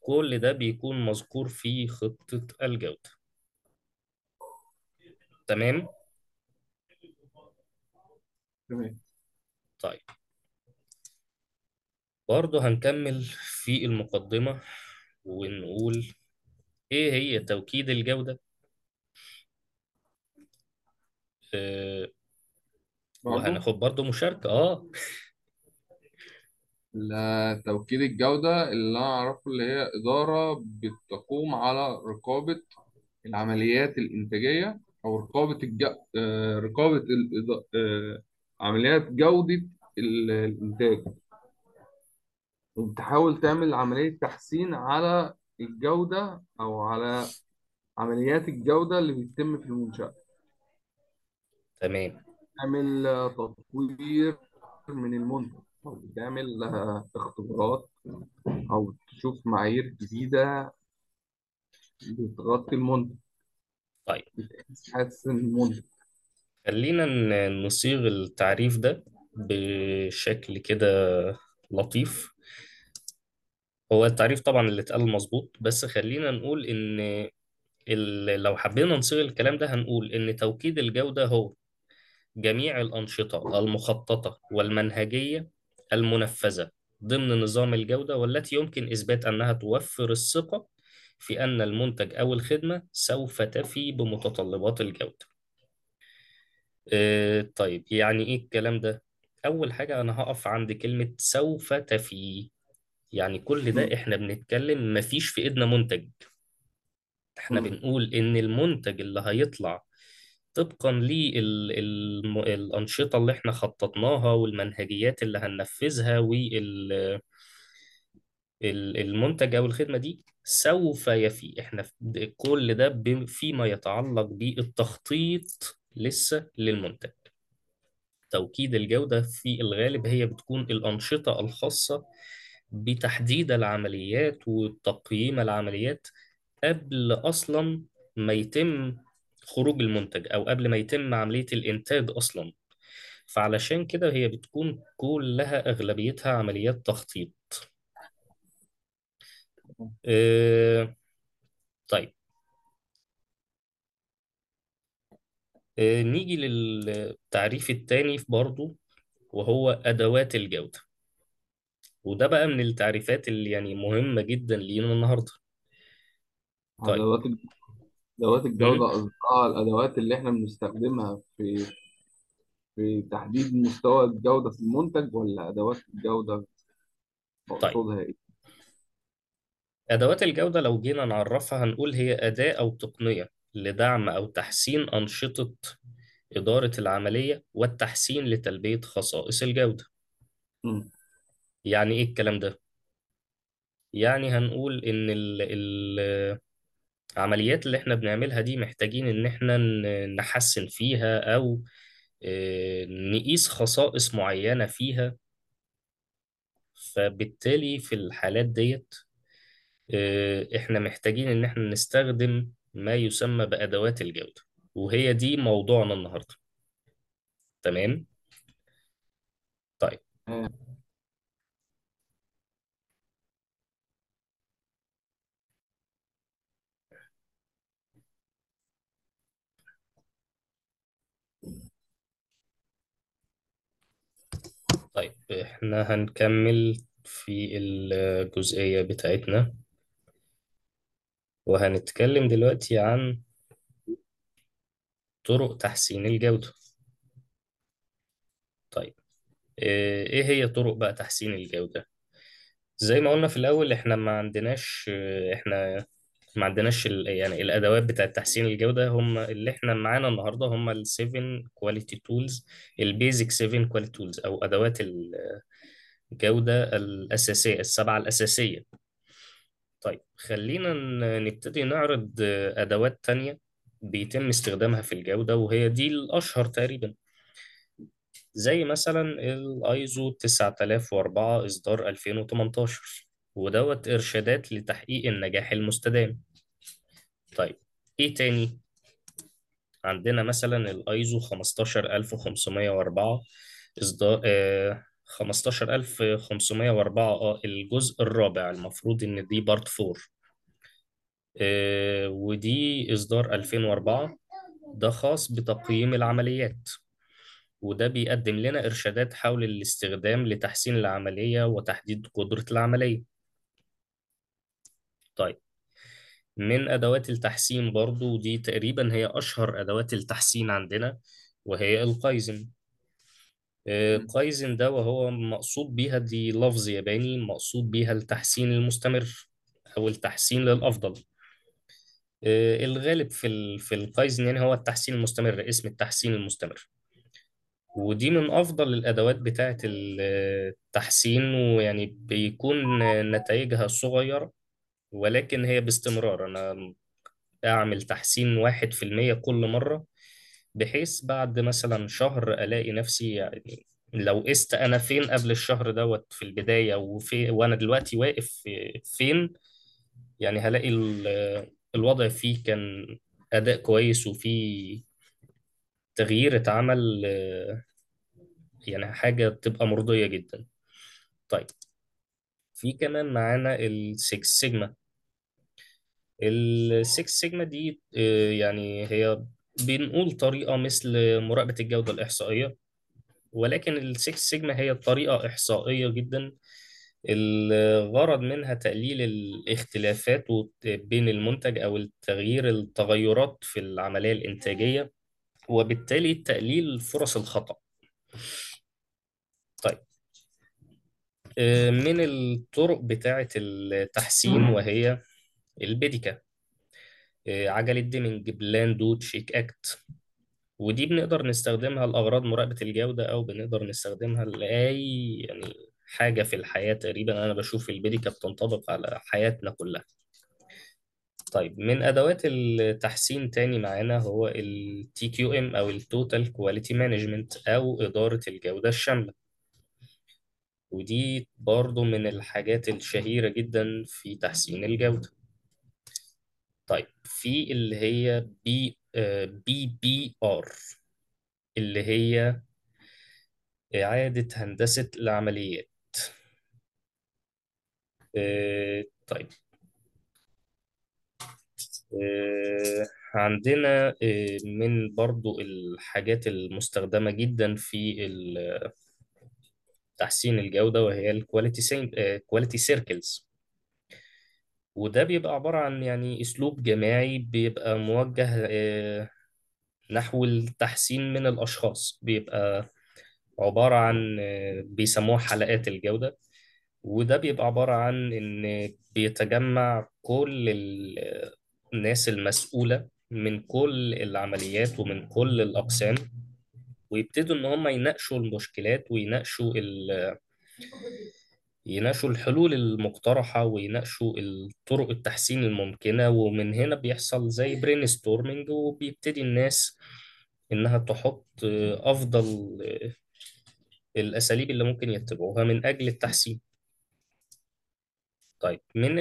كل 0.00 0.38
ده 0.38 0.52
بيكون 0.52 1.06
مذكور 1.06 1.48
في 1.48 1.88
خطة 1.88 2.46
الجودة. 2.62 3.10
تمام؟ 5.46 5.88
تمام. 8.68 8.98
طيب. 9.80 10.00
برضه 12.28 12.68
هنكمل 12.68 13.22
في 13.64 13.84
المقدمة 13.84 14.60
ونقول 15.24 16.14
إيه 16.92 17.12
هي 17.12 17.38
توكيد 17.38 17.90
الجودة 17.90 18.38
آه 20.38 20.38
برضو 20.38 21.37
وهناخد 23.24 23.78
برضه 23.78 24.04
مشاركة 24.04 24.50
آه. 24.50 24.86
لا، 26.94 27.62
توكيد 27.66 28.00
الجودة 28.00 28.72
اللي 28.72 28.98
أنا 28.98 29.06
أعرفه 29.06 29.50
اللي 29.50 29.64
هي 29.64 29.90
إدارة 30.00 30.64
بتقوم 30.66 31.54
على 31.54 31.88
رقابة 32.06 32.60
العمليات 33.26 33.98
الإنتاجية 33.98 34.80
أو 35.04 35.18
رقابة 35.18 35.58
الج... 35.62 35.84
آه، 36.16 36.58
رقابة 36.58 36.96
الإض... 36.96 37.64
آه، 37.74 38.22
عمليات 38.60 39.12
جودة 39.12 39.62
ال- 39.98 40.30
الإنتاج. 40.30 41.04
وبتحاول 42.76 43.40
تعمل 43.40 43.74
عملية 43.74 44.18
تحسين 44.20 44.74
على 44.74 45.34
الجودة 45.60 46.42
أو 46.60 46.80
على 46.80 47.24
عمليات 47.98 48.48
الجودة 48.48 48.98
اللي 48.98 49.12
بتتم 49.12 49.58
في 49.58 49.66
المنشأة. 49.66 50.14
تمام. 51.80 52.22
تعمل 52.58 53.04
تطوير 53.36 54.36
من 54.88 55.14
المنتج 55.14 55.54
أو 55.86 55.94
بتعمل 55.94 56.62
آه، 56.62 57.04
اختبارات 57.16 57.90
أو 58.46 58.94
تشوف 59.08 59.46
معايير 59.46 59.84
جديدة 60.00 60.72
بتغطي 62.18 62.74
المنتج. 62.76 63.14
طيب. 64.06 64.24
تحسن 64.92 65.30
المنتج 65.36 65.82
خلينا 66.66 67.06
ن- 67.06 67.62
نصيغ 67.66 68.06
التعريف 68.06 68.76
ده 68.78 69.04
بشكل 69.36 70.58
كده 70.58 70.88
لطيف. 71.70 72.32
هو 73.92 74.06
التعريف 74.06 74.40
طبعا 74.40 74.68
اللي 74.68 74.82
اتقال 74.82 75.12
مظبوط 75.12 75.56
بس 75.60 75.84
خلينا 75.84 76.30
نقول 76.30 76.66
إن 76.66 77.00
ال- 77.88 78.42
لو 78.42 78.56
حبينا 78.56 78.96
نصيغ 78.96 79.20
الكلام 79.20 79.58
ده 79.58 79.74
هنقول 79.74 80.12
إن 80.12 80.36
توكيد 80.36 80.78
الجودة 80.78 81.26
هو 81.26 81.52
جميع 82.38 82.80
الأنشطة 82.80 83.58
المخططة 83.58 84.40
والمنهجية 84.52 85.48
المنفذة 85.92 86.70
ضمن 87.04 87.40
نظام 87.40 87.74
الجودة 87.74 88.16
والتي 88.16 88.56
يمكن 88.56 88.92
إثبات 88.92 89.24
أنها 89.26 89.52
توفر 89.52 90.10
الثقة 90.10 90.66
في 91.18 91.44
أن 91.44 91.60
المنتج 91.60 92.14
أو 92.14 92.32
الخدمة 92.34 92.82
سوف 92.92 93.42
تفي 93.42 93.92
بمتطلبات 93.92 94.80
الجودة. 94.80 95.26
آه، 96.92 97.50
طيب 97.56 97.84
يعني 97.90 98.26
إيه 98.26 98.36
الكلام 98.36 98.80
ده؟ 98.80 99.02
أول 99.46 99.72
حاجة 99.72 100.00
أنا 100.00 100.20
هقف 100.20 100.46
عند 100.46 100.72
كلمة 100.72 101.14
سوف 101.16 101.72
تفي 101.72 102.50
يعني 103.12 103.38
كل 103.38 103.72
ده. 103.72 103.94
إحنا 103.94 104.16
بنتكلم 104.16 104.94
مفيش 104.94 105.28
في 105.28 105.40
إيدنا 105.42 105.66
منتج 105.66 106.08
إحنا. 107.38 107.60
بنقول 107.60 108.14
إن 108.14 108.36
المنتج 108.36 109.00
اللي 109.00 109.22
هيطلع 109.26 109.87
طبقا 110.58 110.92
للأنشطة 112.32 113.16
اللي 113.16 113.32
إحنا 113.32 113.52
خططناها 113.52 114.32
والمنهجيات 114.32 115.22
اللي 115.22 115.38
هننفذها 115.38 116.18
والمنتج 118.62 119.54
أو 119.54 119.66
الخدمة 119.66 119.98
دي 119.98 120.22
سوف 120.44 121.06
يفي. 121.08 121.54
إحنا 121.60 121.84
كل 122.36 122.74
ده 122.74 123.02
فيما 123.26 123.66
يتعلق 123.66 124.22
بالتخطيط 124.26 125.78
لسه 125.96 126.46
للمنتج. 126.58 127.10
توكيد 128.30 128.74
الجودة 128.74 129.22
في 129.22 129.60
الغالب 129.60 130.06
هي 130.06 130.26
بتكون 130.26 130.60
الأنشطة 130.60 131.40
الخاصة 131.40 132.04
بتحديد 132.70 133.52
العمليات 133.52 134.38
وتقييم 134.46 135.40
العمليات 135.40 136.06
قبل 136.64 137.12
أصلا 137.12 137.82
ما 138.16 138.32
يتم 138.32 138.96
خروج 139.48 139.80
المنتج 139.82 140.26
أو 140.34 140.44
قبل 140.44 140.68
ما 140.68 140.76
يتم 140.76 141.14
عملية 141.14 141.46
الإنتاج 141.52 142.10
أصلا. 142.10 142.52
فعلشان 143.26 143.86
كده 143.86 144.12
هي 144.12 144.28
بتكون 144.28 144.82
كلها 144.96 145.70
أغلبيتها 145.70 146.32
عمليات 146.32 146.86
تخطيط. 146.86 147.30
آه 150.06 150.96
طيب. 151.88 152.12
آه 155.78 156.02
نيجي 156.02 156.36
للتعريف 156.36 157.70
التاني 157.70 158.16
برضو 158.28 158.76
وهو 159.32 159.70
أدوات 159.70 160.34
الجودة. 160.34 160.78
وده 162.04 162.26
بقى 162.26 162.46
من 162.46 162.60
التعريفات 162.60 163.28
اللي 163.28 163.50
يعني 163.50 163.74
مهمة 163.74 164.22
جدا 164.22 164.56
لينا 164.56 164.92
النهاردة. 164.92 165.32
طيب. 166.86 167.00
أدوات. 168.18 168.46
الجودة 168.46 168.84
قصدها 168.86 169.46
الأدوات 169.46 169.98
اللي 169.98 170.14
إحنا 170.14 170.30
بنستخدمها 170.30 171.20
في 171.36 171.66
في 172.76 173.02
تحديد 173.02 173.54
مستوى 173.54 174.04
الجودة 174.04 174.50
في 174.50 174.60
المنتج 174.60 175.14
ولا 175.14 175.48
أدوات 175.48 175.76
الجودة 175.94 176.44
طيب 177.48 177.60
مقصودها 177.62 178.00
إيه؟ 178.00 178.14
أدوات 179.90 180.22
الجودة 180.22 180.60
لو 180.60 180.80
جينا 180.80 181.04
نعرفها 181.04 181.64
هنقول 181.64 181.94
هي 181.94 182.14
أداة 182.14 182.52
أو 182.52 182.70
تقنية 182.70 183.30
لدعم 183.54 184.08
أو 184.08 184.26
تحسين 184.26 184.88
أنشطة 184.88 185.52
إدارة 186.36 186.72
العملية 186.78 187.44
والتحسين 187.54 188.24
لتلبية 188.24 188.80
خصائص 188.80 189.42
الجودة 189.42 189.84
مم. 190.64 190.90
يعني 191.64 191.94
إيه 191.94 192.04
الكلام 192.04 192.38
ده؟ 192.38 192.60
يعني 193.92 194.30
هنقول 194.30 194.84
إن 194.84 195.10
ال 195.10 195.42
ال 195.42 196.38
العمليات 197.18 197.66
اللي 197.66 197.78
إحنا 197.78 197.94
بنعملها 197.94 198.40
دي 198.40 198.56
محتاجين 198.56 199.08
إن 199.08 199.26
إحنا 199.26 199.56
ن- 199.56 200.16
نحسن 200.16 200.66
فيها 200.68 201.34
أو 201.34 201.62
آه، 202.24 202.84
نقيس 202.88 203.48
خصائص 203.48 204.14
معينة 204.14 204.66
فيها. 204.66 205.16
فبالتالي 206.94 207.78
في 207.78 207.94
الحالات 207.94 208.46
ديت 208.46 208.94
آه، 209.94 210.48
إحنا 210.56 210.78
محتاجين 210.78 211.28
إن 211.28 211.44
إحنا 211.44 211.62
نستخدم 211.68 212.48
ما 212.74 212.94
يسمى 212.94 213.46
بأدوات 213.46 214.00
الجودة 214.02 214.42
وهي 214.74 215.12
دي 215.12 215.36
موضوعنا 215.36 215.94
النهاردة. 215.94 216.34
تمام؟ 217.62 218.06
طيب. 219.78 220.00
طيب 234.94 235.14
إحنا 235.42 235.94
هنكمل 235.94 236.82
في 237.04 237.56
الجزئية 237.58 238.82
بتاعتنا. 238.82 239.54
وهنتكلم 241.46 242.28
دلوقتي 242.28 242.78
عن 242.78 243.20
طرق 245.24 245.56
تحسين 245.56 246.06
الجودة. 246.06 246.52
طيب 248.70 248.94
آه، 249.58 250.06
إيه 250.06 250.24
هي 250.24 250.48
طرق 250.48 250.74
بقى 250.76 250.92
تحسين 250.94 251.34
الجودة؟ 251.34 251.88
زي 252.78 253.00
ما 253.00 253.10
قلنا 253.10 253.28
في 253.28 253.36
الأول 253.36 253.72
إحنا 253.72 253.96
ما 253.96 254.18
عندناش 254.18 254.90
إحنا 255.34 255.86
ما 256.38 256.44
عندناش 256.44 256.86
يعني 256.86 257.42
الأدوات 257.42 257.82
بتاعة 257.82 258.08
تحسين 258.08 258.46
الجودة 258.46 258.88
هم 258.88 259.18
اللي 259.18 259.50
إحنا 259.50 259.74
معانا 259.74 260.08
النهاردة 260.08 260.46
هم 260.46 260.70
ال 260.70 260.86
7 260.86 261.42
quality 261.54 261.96
tools 262.04 262.46
ال 262.80 262.88
basic 262.88 263.30
7 263.30 263.64
quality 263.68 263.92
tools 263.92 264.20
أو 264.20 264.44
أدوات 264.44 264.78
الجودة 266.12 266.76
الأساسية 266.76 267.60
السبعة 267.60 267.98
الأساسية. 267.98 268.64
طيب 269.80 270.00
خلينا 270.16 270.72
نبتدي 271.18 271.62
نعرض 271.62 272.10
أدوات 272.56 273.00
تانية 273.02 273.38
بيتم 273.82 274.28
استخدامها 274.28 274.82
في 274.82 274.92
الجودة 274.94 275.36
وهي 275.36 275.68
دي 275.68 275.86
الأشهر 275.88 276.44
تقريبا. 276.46 276.94
زي 278.34 278.64
مثلا 278.64 279.00
الايزو 279.02 280.10
9004 280.10 281.46
إصدار 281.46 281.88
2018 281.88 283.08
ودوت 283.34 283.88
إرشادات 283.88 284.52
لتحقيق 284.52 285.06
النجاح 285.06 285.52
المستدام. 285.52 286.20
طيب 287.36 287.56
إيه 288.00 288.14
تاني؟ 288.14 288.58
عندنا 289.84 290.22
مثلا 290.22 290.70
الأيزو 290.70 291.20
15504 291.20 293.20
إصدار 293.82 294.20
آه 294.24 294.84
15504 295.04 297.08
آه 297.08 297.40
الجزء 297.44 298.02
الرابع 298.02 298.50
المفروض 298.50 299.04
إن 299.04 299.26
دي 299.26 299.40
part 299.40 299.68
4 299.80 299.94
آه 301.40 302.08
ودي 302.08 302.94
إصدار 302.94 303.34
2004 303.34 304.18
ده 304.74 304.90
خاص 304.90 305.32
بتقييم 305.32 305.94
العمليات. 305.94 306.68
وده 307.60 307.86
بيقدم 307.86 308.36
لنا 308.36 308.64
إرشادات 308.66 309.14
حول 309.14 309.44
الاستخدام 309.44 310.26
لتحسين 310.26 310.76
العملية 310.76 311.44
وتحديد 311.44 312.06
قدرة 312.14 312.44
العملية. 312.50 313.02
طيب 315.16 315.38
من 316.38 316.68
أدوات 316.68 317.10
التحسين 317.10 317.72
برضو 317.72 318.16
دي 318.16 318.38
تقريبا 318.38 318.92
هي 318.94 319.06
أشهر 319.06 319.60
أدوات 319.60 319.92
التحسين 319.92 320.50
عندنا 320.50 320.98
وهي 321.44 321.82
القايزن. 321.82 322.48
آه،. 323.68 323.96
قايزن 323.96 324.56
ده 324.56 324.70
وهو 324.70 325.10
مقصود 325.10 325.76
بيها 325.76 325.98
دي 325.98 326.32
لفظ 326.32 326.68
ياباني 326.68 327.18
مقصود 327.18 327.70
بيها 327.70 327.92
التحسين 327.92 328.52
المستمر 328.52 329.28
أو 329.76 329.88
التحسين 329.88 330.44
للأفضل. 330.44 331.04
آه، 332.24 332.64
الغالب 332.64 333.10
في 333.10 333.26
ال- 333.26 333.58
في 333.58 333.74
القايزن 333.74 334.26
يعني 334.26 334.40
هو 334.40 334.54
التحسين 334.54 334.94
المستمر 334.94 335.48
اسم 335.48 335.68
التحسين 335.68 336.14
المستمر. 336.14 336.68
ودي 337.76 338.10
من 338.10 338.30
أفضل 338.30 338.74
الأدوات 338.74 339.16
بتاعة 339.16 339.56
التحسين 339.64 341.34
ويعني 341.34 341.86
بيكون 341.86 342.78
نتائجها 343.10 343.66
صغيرة 343.66 344.37
ولكن 344.90 345.44
هي 345.44 345.60
باستمرار. 345.60 346.26
أنا 346.26 346.74
أعمل 347.44 347.82
تحسين 347.82 348.36
واحد 348.36 348.72
في 348.72 348.82
المية 348.82 349.14
كل 349.14 349.34
مرة 349.46 349.84
بحيث 350.54 351.04
بعد 351.04 351.40
مثلا 351.40 351.88
شهر 351.88 352.32
ألاقي 352.44 352.72
نفسي 352.72 353.12
يعني 353.12 353.66
لو 353.94 354.20
قست 354.28 354.54
أنا 354.54 354.78
فين 354.78 355.04
قبل 355.10 355.30
الشهر 355.30 355.70
دوت 355.70 356.12
في 356.12 356.22
البداية 356.24 356.74
وفي 356.74 357.30
وأنا 357.30 357.56
دلوقتي 357.56 357.96
واقف 357.96 358.26
في- 358.26 358.80
فين 358.84 359.32
يعني 360.20 360.38
هلاقي 360.40 360.68
ال- 360.68 361.50
الوضع 361.74 362.08
فيه 362.08 362.42
كان 362.42 362.86
أداء 363.32 363.56
كويس 363.56 364.06
وفي 364.06 364.82
تغيير 365.96 366.36
اتعمل 366.36 367.04
يعني 368.66 368.92
حاجة 368.94 369.28
تبقى 369.28 369.66
مرضية 369.66 370.06
جدا. 370.06 370.46
طيب. 371.28 371.46
في 372.58 372.72
كمان 372.72 373.12
معانا 373.12 373.56
ال 373.58 373.66
Six 373.66 373.89
Sigma 373.89 374.28
ال 374.28 374.40
Six 374.40 374.74
Sigma 376.22 377.44
دي 377.44 377.80
آه، 377.96 378.30
يعني 378.30 378.86
هي 378.86 379.22
بنقول 379.66 380.12
طريقة 380.12 380.56
مثل 380.56 381.20
مراقبة 381.20 381.54
الجودة 381.60 381.92
الإحصائية 381.92 382.56
ولكن 383.32 383.76
ال 383.76 383.89
Six 383.89 384.28
Sigma 384.28 384.58
هي 384.58 384.74
طريقة 384.74 385.26
إحصائية 385.26 385.88
جدا. 385.88 386.32
الغرض 387.08 388.20
منها 388.20 388.54
تقليل 388.54 389.02
الاختلافات 389.02 390.26
بين 390.64 391.08
المنتج 391.08 391.58
أو 391.58 391.76
التغيير 391.76 392.48
التغيرات 392.48 393.38
في 393.42 393.60
العملية 393.60 394.12
الإنتاجية 394.12 394.92
وبالتالي 395.48 396.14
تقليل 396.14 396.80
فرص 396.80 397.16
الخطأ. 397.16 397.56
من 401.70 402.00
الطرق 402.00 402.80
بتاعة 402.80 403.28
التحسين 403.36 404.42
وهي 404.44 405.02
ال 405.62 405.71
PDCA. 405.71 406.18
آه، 407.26 407.48
عجلة 407.48 407.80
ديمنج 407.80 408.30
plan 408.30 408.76
do 408.76 408.94
check 408.94 409.32
act. 409.36 409.78
ودي 410.58 410.86
بنقدر 410.86 411.26
نستخدمها 411.26 411.86
لأغراض 411.86 412.22
مراقبة 412.22 412.56
الجودة 412.62 413.04
أو 413.04 413.22
بنقدر 413.22 413.64
نستخدمها 413.64 414.24
لأي 414.24 415.20
يعني 415.20 415.54
حاجة 415.86 416.22
في 416.22 416.36
الحياة 416.36 416.74
تقريبا. 416.74 417.24
أنا 417.24 417.32
بشوف 417.32 417.70
ال 417.70 417.78
PDCA 417.78 418.10
بتنطبق 418.10 418.70
على 418.70 419.00
حياتنا 419.04 419.50
كلها. 419.50 419.84
طيب 421.32 421.58
من 421.58 421.82
أدوات 421.82 422.22
التحسين 422.24 423.30
تاني 423.30 423.58
معانا 423.58 423.98
هو 423.98 424.28
ال 424.28 424.88
TQM 424.98 425.56
أو 425.56 425.70
ال 425.70 425.80
Total 425.82 426.24
Quality 426.26 426.72
Management 426.72 427.48
أو 427.48 427.82
إدارة 427.82 428.20
الجودة 428.28 428.68
الشاملة 428.68 429.27
ودي 430.70 431.28
برضو 431.38 431.84
من 431.84 432.06
الحاجات 432.06 432.68
الشهيرة 432.68 433.28
جدا 433.28 433.84
في 433.86 434.16
تحسين 434.16 434.64
الجودة. 434.64 435.10
طيب 436.66 436.86
في 437.04 437.52
اللي 437.52 437.76
هي 437.76 438.26
B 438.44 438.78
BPR 439.46 440.52
اللي 441.58 441.82
هي 441.82 442.40
إعادة 443.74 444.28
هندسة 444.36 444.90
العمليات. 444.96 445.68
آه، 448.16 448.84
طيب. 449.06 449.28
آه، 451.94 452.86
عندنا 453.14 453.88
آه، 454.02 454.38
من 454.44 454.94
برضو 454.94 455.40
الحاجات 455.40 456.26
المستخدمة 456.26 457.10
جدا 457.10 457.54
في 457.56 458.06
تحسين 459.98 460.38
الجودة 460.38 460.82
وهي 460.84 461.10
ال 461.10 461.17
quality 461.17 461.62
quality 462.26 462.58
circles 462.58 463.28
وده 464.74 465.02
بيبقى 465.04 465.34
عبارة 465.34 465.58
عن 465.58 465.82
يعني 465.82 466.20
أسلوب 466.20 466.62
جماعي 466.62 467.18
بيبقى 467.18 467.78
موجه 467.78 468.28
آه، 468.50 469.10
نحو 469.90 470.24
التحسين 470.24 471.12
من 471.12 471.26
الأشخاص. 471.26 471.98
بيبقى 472.02 472.70
عبارة 473.40 473.74
عن 473.74 474.16
آه، 474.20 474.62
بيسموها 474.66 475.18
حلقات 475.18 475.68
الجودة. 475.68 476.18
وده 476.82 477.16
بيبقى 477.16 477.46
عبارة 477.46 477.72
عن 477.72 478.12
إن 478.12 478.72
بيتجمع 478.94 479.88
كل 480.02 480.48
ال- 480.48 481.30
الناس 481.74 482.08
المسؤولة 482.08 482.88
من 483.10 483.40
كل 483.40 483.94
العمليات 483.94 484.80
ومن 484.80 485.06
كل 485.08 485.40
الأقسام. 485.40 485.94
ويبتدوا 486.90 487.36
إن 487.36 487.44
هم 487.44 487.68
يناقشوا 487.68 488.18
المشكلات 488.18 488.86
ويناقشوا 488.90 489.52
ال... 489.56 490.16
يناقشوا 491.66 492.10
الحلول 492.10 492.54
المقترحة 492.54 493.44
ويناقشوا 493.44 494.18
الطرق 494.18 494.90
التحسين 494.90 495.44
الممكنة. 495.44 496.08
ومن 496.10 496.54
هنا 496.54 496.74
بيحصل 496.74 497.30
زي 497.30 497.60
brainstorming 497.60 498.50
وبيبتدي 498.50 499.20
الناس 499.20 499.78
إنها 500.52 500.78
تحط 500.78 501.26
أفضل 501.80 502.58
الأساليب 503.96 504.50
اللي 504.50 504.64
ممكن 504.64 504.90
يتبعوها 504.90 505.44
من 505.44 505.66
أجل 505.66 505.88
التحسين. 505.88 506.40
طيب 508.40 508.60
من 508.74 508.98